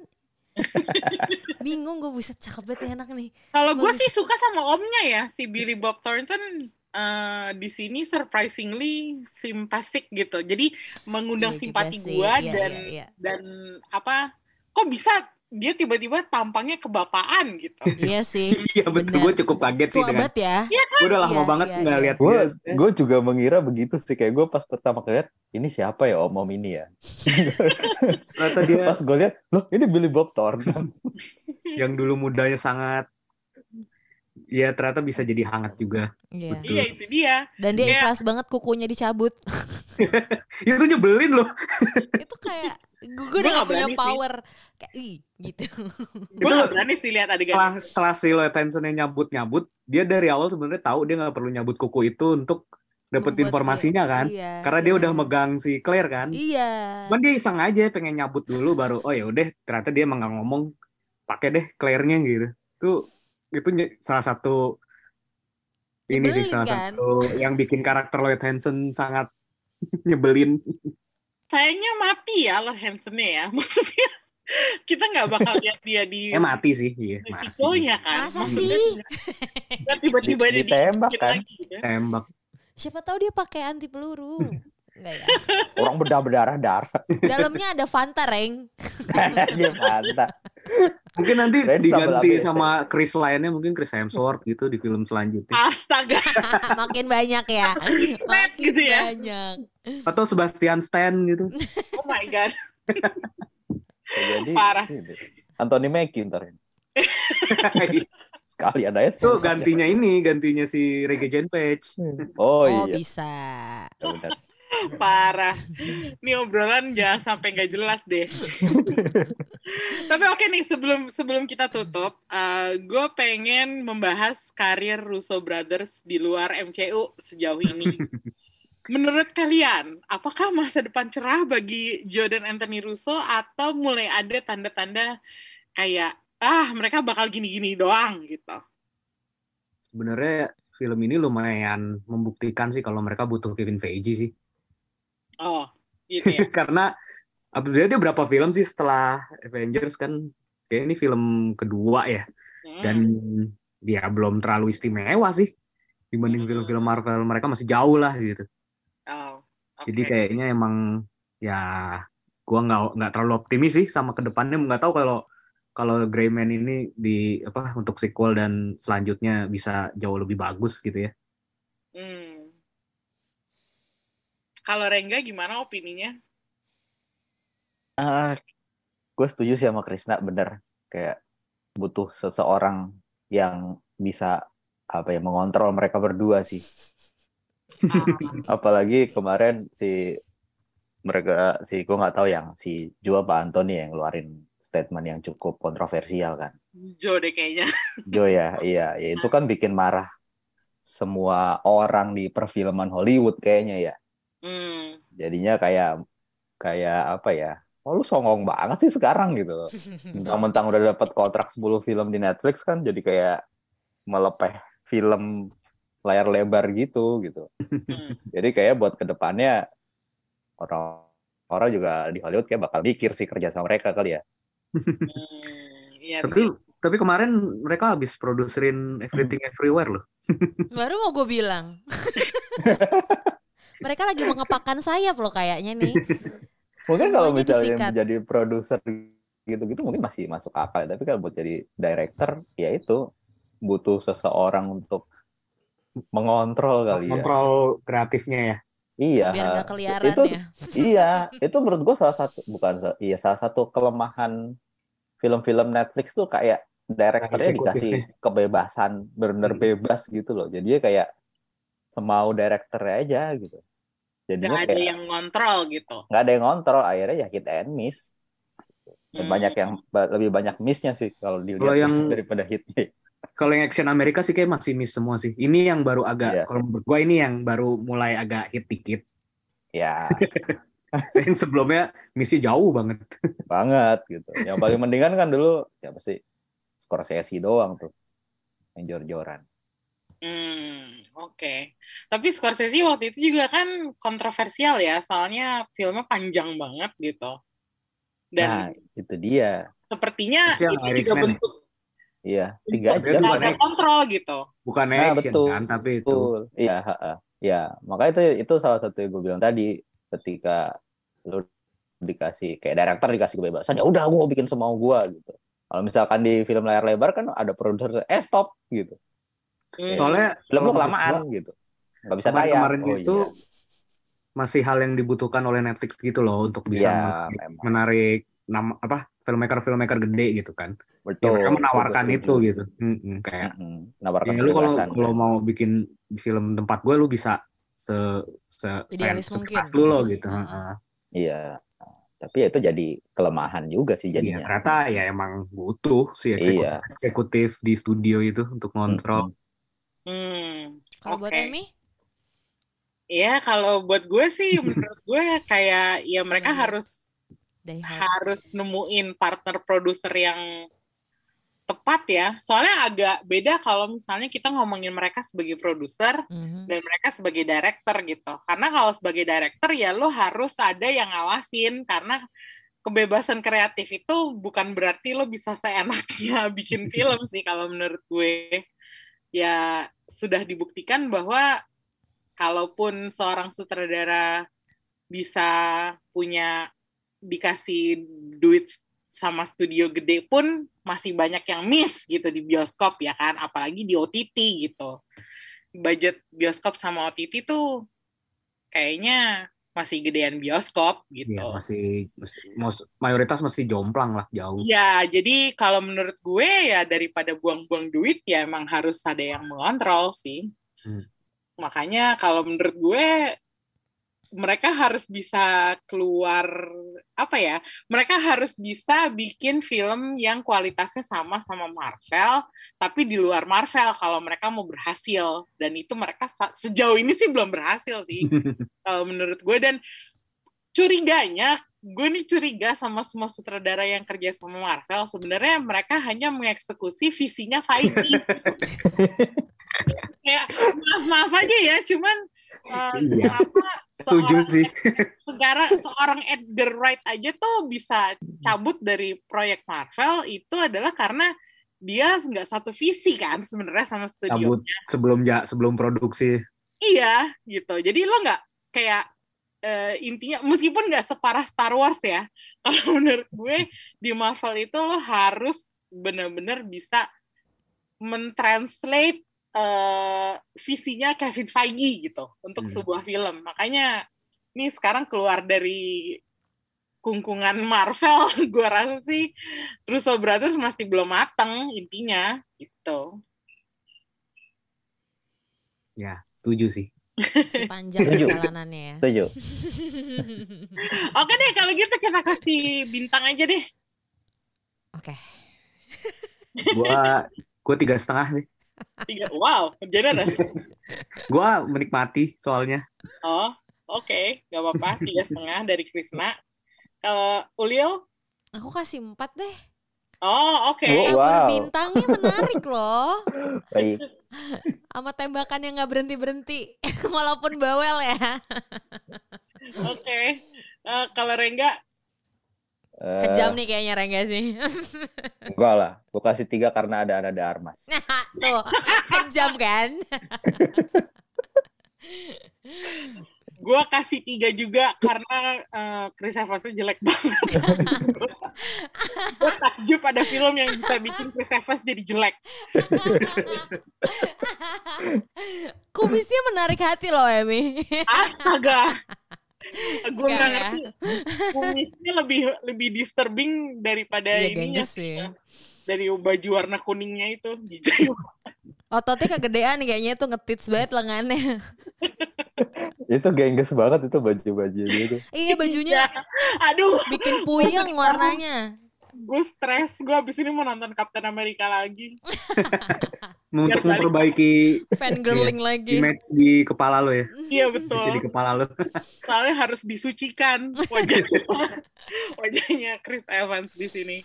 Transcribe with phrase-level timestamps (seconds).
[1.66, 3.30] Bingung gue buset cakep banget nih anak nih.
[3.53, 9.22] Kalau gue sih suka sama omnya ya, si Billy Bob Thornton eh, di sini surprisingly
[9.40, 10.44] simpatik gitu.
[10.44, 10.72] Jadi
[11.09, 13.07] mengundang Iya simpati gue iya, dan iya, iya.
[13.16, 13.42] dan
[13.90, 14.36] apa?
[14.72, 15.12] Kok bisa
[15.53, 17.84] dia tiba-tiba tampangnya kebapaan gitu?
[18.00, 18.57] Iya sih.
[18.72, 19.22] Iya betul, Benar.
[19.22, 20.12] gue cukup kaget sih dengan.
[20.16, 20.59] banget ya.
[20.66, 22.05] Gue udah lama Iya, banget iya, nggak iya.
[22.09, 22.74] lihat gue dia.
[22.74, 26.32] gue juga mengira begitu sih kayak gue pas pertama kali lihat ini siapa ya om
[26.32, 26.86] om ini ya
[28.32, 30.88] Ternyata dia pas gue lihat loh ini Billy Bob Thornton
[31.76, 33.07] yang dulu mudanya sangat
[34.48, 36.12] ya ternyata bisa jadi hangat juga.
[36.28, 36.50] Iya.
[36.55, 36.70] Betul.
[36.70, 37.36] Iya itu dia.
[37.57, 37.94] Dan dia Iya.
[38.00, 39.32] ikhlas banget kukunya dicabut.
[40.62, 41.48] Itu nyebelin loh.
[42.14, 43.98] itu kayak gue udah gak punya berani sih.
[43.98, 44.32] power
[44.76, 45.64] kayak ih gitu.
[46.38, 47.53] Gue gak berani sih lihat adegan.
[47.53, 51.76] setelah setelah si Lloyd Hansen-nya nyabut-nyabut, dia dari awal sebenarnya tahu dia nggak perlu nyabut
[51.76, 52.70] kuku itu untuk
[53.09, 54.26] dapet Membuat informasinya dia- kan.
[54.26, 55.20] Iya, Karena dia udah benar.
[55.20, 56.28] megang si Claire kan.
[56.30, 56.70] Iya.
[57.07, 60.32] Cuman dia iseng aja pengen nyabut dulu baru oh ya udah ternyata dia emang nggak
[60.32, 60.62] ngomong
[61.24, 62.46] pakai deh Claire-nya gitu.
[62.78, 62.90] Itu
[63.50, 63.68] itu
[64.00, 64.80] salah satu
[66.09, 66.92] ini sih Nyebelin salah kan?
[66.92, 69.28] satu yang bikin karakter Lloyd Hansen sangat
[70.09, 70.61] nyebelin.
[71.53, 73.44] Sayangnya mati ya Lord Hansen-nya ya.
[73.57, 74.11] Maksudnya
[74.88, 77.20] kita nggak bakal lihat dia di Eh mati sih, iya.
[77.20, 77.28] mati.
[77.28, 78.18] risikonya kan.
[78.24, 78.92] Masa Maksudnya sih?
[80.00, 81.36] tiba-tiba Di- dia ditembak kan?
[81.36, 81.76] lagi gitu.
[81.78, 82.24] Tembak.
[82.72, 84.40] Siapa tahu dia pakai anti peluru.
[84.92, 85.26] Enggak ya.
[85.80, 88.68] orang bedah berdarah darah Dalamnya ada Fanta, Reng.
[89.57, 90.36] dia mantap
[91.12, 92.44] Mungkin nanti sambal diganti ABC.
[92.46, 95.52] sama Chris lainnya mungkin Chris Hemsworth gitu di film selanjutnya.
[95.68, 96.22] Astaga.
[96.80, 97.76] Makin banyak ya.
[98.24, 99.12] Makin gitu ya.
[99.12, 99.54] banyak.
[100.06, 101.50] Atau Sebastian Stan gitu.
[101.98, 102.50] Oh my god.
[104.12, 104.86] jadi Parah.
[104.88, 105.14] ini,
[105.54, 106.58] Anthony Mackie ntar ini.
[108.44, 111.96] sekali ada ya Itu gantinya ini, gantinya si Reggae Jane Page.
[112.36, 113.32] oh, Oh, iya bisa.
[113.96, 114.32] benar.
[115.01, 115.57] Parah.
[116.23, 118.27] Ini obrolan jangan sampai nggak jelas deh.
[120.11, 122.18] Tapi oke nih sebelum sebelum kita tutup,
[122.77, 127.97] gue pengen membahas karir Russo Brothers di luar MCU sejauh ini.
[128.91, 135.23] Menurut kalian, apakah masa depan cerah bagi Jordan Anthony Russo atau mulai ada tanda-tanda
[135.79, 138.59] kayak ah mereka bakal gini-gini doang gitu?
[139.95, 144.31] Sebenarnya film ini lumayan membuktikan sih kalau mereka butuh Kevin Feige sih.
[145.41, 145.64] Oh,
[146.11, 146.45] gitu ya.
[146.57, 146.93] Karena
[147.53, 150.12] sebenarnya dia berapa film sih setelah Avengers kan?
[150.68, 151.22] Kayak ini film
[151.57, 152.22] kedua ya.
[152.64, 152.83] Hmm.
[152.83, 152.97] Dan
[153.83, 155.51] dia belum terlalu istimewa sih
[156.12, 156.51] dibanding Hmm.
[156.51, 158.45] film-film Marvel mereka masih jauh lah gitu.
[159.09, 159.43] Oh,
[159.83, 160.11] Jadi oke.
[160.11, 161.03] kayaknya emang
[161.43, 161.59] ya
[162.47, 165.18] gua nggak nggak terlalu optimis sih sama ke depannya nggak tahu kalau
[165.72, 171.11] kalau Greyman ini di apa untuk sequel dan selanjutnya bisa jauh lebih bagus gitu ya.
[171.95, 172.32] Hmm.
[174.62, 176.14] Kalau Rengga gimana opininya?
[177.98, 178.38] Ah,
[179.16, 180.62] gue setuju sih sama Krisna bener.
[180.92, 181.22] Kayak
[181.76, 182.92] butuh seseorang
[183.32, 184.44] yang bisa
[184.88, 186.62] apa ya mengontrol mereka berdua sih.
[187.90, 188.06] Ah,
[188.56, 190.16] apalagi kemarin si
[191.02, 194.28] mereka si gue nggak tahu yang si Joe apa Anthony yang ngeluarin
[194.62, 196.52] statement yang cukup kontroversial kan.
[197.02, 197.66] Joe deh kayaknya.
[198.06, 198.86] Joe ya iya.
[199.02, 200.06] Ya itu kan bikin marah
[200.82, 203.94] semua orang di perfilman Hollywood kayaknya ya
[204.43, 204.99] Hmm.
[205.14, 206.03] jadinya kayak
[206.59, 209.70] kayak apa ya oh lu songong banget sih sekarang gitu loh
[210.18, 213.38] mentang-mentang udah dapat kontrak 10 film di Netflix kan jadi kayak
[214.05, 215.55] melepeh film
[216.03, 218.18] layar lebar gitu gitu Hmm.
[218.28, 219.70] jadi kayak buat ke depannya
[220.59, 221.07] orang
[221.47, 224.22] orang juga di Hollywood kayak bakal mikir sih kerja sama mereka kali ya
[224.72, 226.01] Hmm.
[226.01, 226.49] Iya Tapi
[226.80, 227.30] tapi kemarin
[227.62, 230.05] mereka habis produserin Everything Everywhere loh.
[230.72, 231.78] Baru mau gue bilang.
[233.83, 235.95] Mereka lagi mengepakkan sayap loh kayaknya nih.
[236.89, 237.91] mungkin kalau misalnya disikat.
[237.95, 238.78] menjadi produser
[239.43, 243.11] gitu-gitu mungkin masih masuk akal tapi kalau buat jadi director ya itu
[243.59, 245.07] butuh seseorang untuk
[246.14, 247.51] mengontrol kali ya Kontrol
[247.85, 248.57] kreatifnya ya.
[248.97, 250.41] iya Biar gak keliaran itu ya.
[250.95, 254.55] iya itu menurut gue salah satu bukan iya salah satu kelemahan
[255.18, 259.62] film-film Netflix tuh kayak direkturnya dikasih kebebasan benar-benar Hmm.
[259.62, 261.09] bebas gitu loh jadinya kayak
[261.93, 263.59] semau direkturnya aja gitu
[264.33, 265.97] Gak jadinya ada kayak yang ngontrol gitu.
[266.09, 267.99] nggak ada yang ngontrol akhirnya ya hit and miss
[269.12, 269.28] Hmm.
[269.28, 272.89] banyak yang lebih banyak missnya sih kalau dilihat Kalau yang- daripada hitnya
[273.37, 275.30] Kalau yang action Amerika sih kayak masih miss semua sih.
[275.37, 276.45] Ini yang baru agak Iya.
[276.49, 279.01] kalau menurut gua ini yang baru mulai agak hit dikit.
[279.70, 280.09] ya
[281.28, 283.05] yang sebelumnya missnya jauh banget.
[283.53, 286.16] banget gitu yang paling mendingan kan dulu siapa sih
[286.80, 287.93] Scorsese doang tuh
[288.80, 289.45] yang jor-joran
[290.23, 290.87] Hmm,
[291.18, 291.55] oke.
[292.07, 297.43] Tapi Scorsese waktu itu juga kan kontroversial ya, soalnya filmnya panjang banget gitu.
[298.33, 301.23] nah Dan itu dia sepertinya Itu yang itu juga Irishman.
[301.37, 301.53] bentuk
[302.23, 303.23] Iya, tiga bentuk Dia jam.
[303.27, 304.39] bukan ada kontrol gitu.
[304.62, 305.49] Bukan Nah, action betul.
[305.51, 306.07] kan, tapi itu.
[306.07, 306.41] Betul.
[306.55, 307.12] Iya, ha-ha.
[307.43, 307.62] ya.
[307.83, 310.79] Makanya itu itu salah satu yang gue bilang tadi ketika
[311.27, 311.43] lu
[311.99, 315.33] dikasih kayak director dikasih kebebasan, ya udah gue mau bikin semau gue gitu.
[315.66, 318.95] Kalau misalkan di film layar lebar kan ada produser, eh stop gitu.
[319.73, 319.97] Hmm.
[319.97, 321.53] Soalnya kalau kelamaan menurut gitu.
[322.03, 322.53] Nggak bisa tayang.
[322.53, 323.27] kemarin-kemarin Oh, itu iya.
[324.33, 327.62] masih hal yang dibutuhkan oleh Netflix gitu loh untuk bisa Iya, menarik, memang.
[327.62, 330.75] menarik nama apa filmmaker-filmmaker gede gitu kan.
[330.75, 331.31] Ya, Betul.
[331.35, 332.47] mereka menawarkan Betul, itu setuju.
[332.47, 332.62] gitu.
[332.79, 333.51] Mm-mm, kayak.
[333.99, 335.70] Nawarkan ya lu kalau kalau mau bikin
[336.16, 337.43] film tempat gue lu bisa
[337.73, 337.95] se
[338.47, 340.27] se Idealis se- lu lo gitu.
[340.29, 340.45] Hmm.
[340.45, 340.73] Heeh.
[341.12, 341.41] Iya.
[342.16, 344.47] Tapi ya itu jadi kelemahan juga sih Iya, jadinya.
[344.47, 346.75] ternyata ya emang butuh si eksekutif, Iya.
[346.87, 349.27] eksekutif di studio itu untuk ngontrol.
[349.27, 349.41] Hmm.
[350.98, 351.42] Kalau buat Oke.
[351.46, 351.64] Emmy?
[353.07, 356.98] Ya kalau buat gue sih menurut gue kayak ya mereka harus
[357.86, 360.66] harus nemuin partner produser yang
[361.62, 362.28] tepat ya.
[362.42, 366.66] Soalnya agak beda kalau misalnya kita ngomongin mereka sebagai produser Mhm.
[366.66, 368.32] dan mereka sebagai director gitu.
[368.48, 372.26] Karena kalau sebagai director ya lo harus ada yang ngawasin karena
[372.82, 378.66] kebebasan kreatif itu bukan berarti lo bisa seenaknya bikin film sih kalau menurut gue.
[379.33, 381.64] Ya sudah dibuktikan bahwa
[382.37, 384.45] kalaupun seorang sutradara
[385.09, 385.49] bisa
[386.12, 386.68] punya
[387.22, 388.05] dikasih
[388.37, 388.68] duit
[389.12, 393.37] sama studio gede pun masih banyak yang miss gitu di bioskop ya kan?
[393.41, 394.37] Apalagi di OTT
[394.68, 395.01] gitu.
[395.72, 397.89] Budget bioskop sama OTT tuh
[398.72, 404.61] kayaknya masih gedean bioskop gitu Iya, masih, masih mayoritas masih jomplang lah jauh.
[404.68, 410.12] Ya, jadi kalau menurut gue ya daripada buang-buang duit ya emang harus ada yang mengontrol
[410.12, 410.53] sih.
[410.85, 411.09] Hmm.
[411.57, 413.07] Makanya kalau menurut gue
[414.33, 416.49] mereka harus bisa keluar
[417.14, 417.61] apa ya?
[417.87, 422.43] Mereka harus bisa bikin film yang kualitasnya sama sama Marvel,
[422.80, 425.47] tapi di luar Marvel kalau mereka mau berhasil.
[425.55, 428.26] Dan itu mereka sejauh ini sih belum berhasil sih
[428.85, 429.76] kalau menurut gue dan
[430.72, 437.11] curiganya gue nih curiga sama semua sutradara yang kerja sama Marvel sebenarnya mereka hanya mengeksekusi
[437.11, 438.22] visinya Feige
[440.22, 442.16] ya maaf maaf aja ya cuman
[442.68, 443.36] uh, Iya.
[444.02, 444.66] Setuju seorang, sih.
[445.28, 451.30] sekarang seorang Edgar Wright aja tuh bisa cabut dari proyek Marvel itu adalah karena
[451.82, 456.38] dia nggak satu visi kan sebenarnya sama studio Cabut sebelum ja, sebelum produksi.
[456.78, 457.78] Iya, gitu.
[457.78, 458.40] Jadi lo nggak
[458.74, 459.04] kayak
[459.62, 462.26] eh, intinya meskipun nggak separah Star Wars ya,
[462.66, 467.06] kalau menurut gue di Marvel itu lo harus benar-benar bisa
[468.02, 469.22] mentranslate
[469.53, 472.74] eh, visinya Kevin Feige gitu untuk Hmm.
[472.74, 473.44] sebuah film.
[473.44, 474.05] Makanya
[474.57, 476.16] ini sekarang keluar dari
[477.03, 479.34] kungkungan Marvel, gue rasa sih
[479.90, 483.18] Russo Brothers masih belum mateng intinya gitu.
[485.92, 486.86] Ya, setuju sih.
[487.20, 488.24] Masih panjang Setuju.
[488.32, 488.96] perjalanannya ya.
[488.96, 489.24] Setuju.
[491.20, 493.62] Oke deh, kalau gitu kita kasih bintang aja deh.
[494.96, 495.12] Oke.
[496.72, 497.28] Gua
[497.61, 498.46] gua tiga setengah nih.
[499.09, 499.26] Tiga.
[499.35, 500.33] Wow, generous.
[501.33, 502.85] Gua menikmati soalnya.
[503.24, 503.51] Oh,
[503.91, 504.91] oke, nggak apa-apa.
[505.03, 506.35] Tiga setengah dari Krisna.
[507.03, 507.91] Kalau Ulil?
[508.55, 509.57] Aku kasih empat deh.
[510.22, 510.87] Oh, oke.
[510.87, 511.49] Oh, Alur wow.
[511.51, 513.26] bintangnya menarik loh.
[513.74, 513.99] Baik.
[514.95, 516.61] Sama tembakan yang nggak berhenti berhenti,
[517.16, 518.39] walaupun bawel ya.
[519.83, 520.39] Oke.
[520.83, 521.74] Eh, kalau Rengga?
[523.03, 524.55] Eh, Kejam nih kayaknya Rengga sih.
[525.50, 525.92] Enggak lah.
[526.14, 527.90] Gue kasih tiga karena ada Anada Armas.
[528.42, 528.62] Tuh,
[529.11, 529.90] kejam kan?
[533.62, 537.38] Gua kasih tiga juga karena eh, Chris Evans jelek banget.
[539.38, 542.34] Gue takjub ada film yang bisa bikin Chris Evans jadi jelek.
[545.94, 547.86] Kumisnya menarik hati loh, Emi.
[548.03, 548.98] Astaga.
[550.12, 550.53] Gue Enggak nggak ya.
[550.53, 550.81] ngerti.
[551.57, 553.51] Kumisnya lebih lebih disturbing
[553.81, 555.16] daripada Iya, ininya sih.
[555.89, 557.51] dari baju warna kuningnya itu.
[557.70, 558.12] Jijik.
[558.93, 561.57] Ototnya kegedean kayaknya tuh ngetits banget lengannya.
[563.12, 565.20] itu gengges banget itu baju-baju dia tuh.
[565.37, 566.09] iya bajunya
[566.73, 568.77] Aduh, bikin puyeng warnanya.
[569.23, 569.95] Gue stres.
[570.03, 572.18] Gue abis ini mau nonton Captain America lagi.
[573.53, 576.01] Untuk memperbaiki Fangirling lagi.
[576.01, 577.29] image di kepala lo ya.
[577.53, 578.25] Iya Jadi betul.
[578.33, 578.66] kepala lo.
[579.29, 581.41] Soalnya harus disucikan wajahnya,
[582.41, 584.18] wajahnya Chris Evans di sini.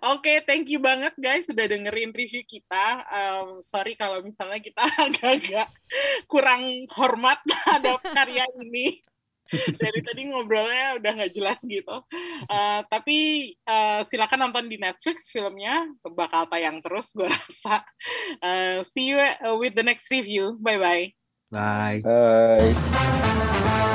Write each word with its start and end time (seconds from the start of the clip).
Oke, 0.00 0.40
thank 0.48 0.72
you 0.72 0.80
banget 0.80 1.12
guys 1.20 1.44
sudah 1.44 1.68
dengerin 1.68 2.16
review 2.16 2.42
kita. 2.48 3.04
Um, 3.12 3.60
sorry 3.60 3.92
kalau 3.92 4.24
misalnya 4.24 4.64
kita 4.64 4.82
agak-agak 5.04 5.68
kurang 6.24 6.88
hormat 6.96 7.44
terhadap 7.44 8.00
karya 8.08 8.48
ini. 8.56 9.04
Dari 9.82 10.00
tadi 10.00 10.22
ngobrolnya 10.28 10.96
udah 10.96 11.12
nggak 11.20 11.32
jelas 11.32 11.60
gitu. 11.64 12.04
Uh, 12.48 12.80
tapi 12.88 13.52
uh, 13.68 14.00
silakan 14.08 14.48
nonton 14.48 14.66
di 14.68 14.80
Netflix 14.80 15.28
filmnya, 15.28 15.86
bakal 16.16 16.48
tayang 16.48 16.80
terus 16.80 17.12
gue 17.12 17.28
rasa. 17.32 17.84
Uh, 18.40 18.80
see 18.92 19.12
you 19.12 19.20
with 19.60 19.76
the 19.76 19.84
next 19.84 20.08
review. 20.08 20.56
Bye-bye. 20.60 21.12
Bye. 21.52 22.00
Bye. 22.00 23.91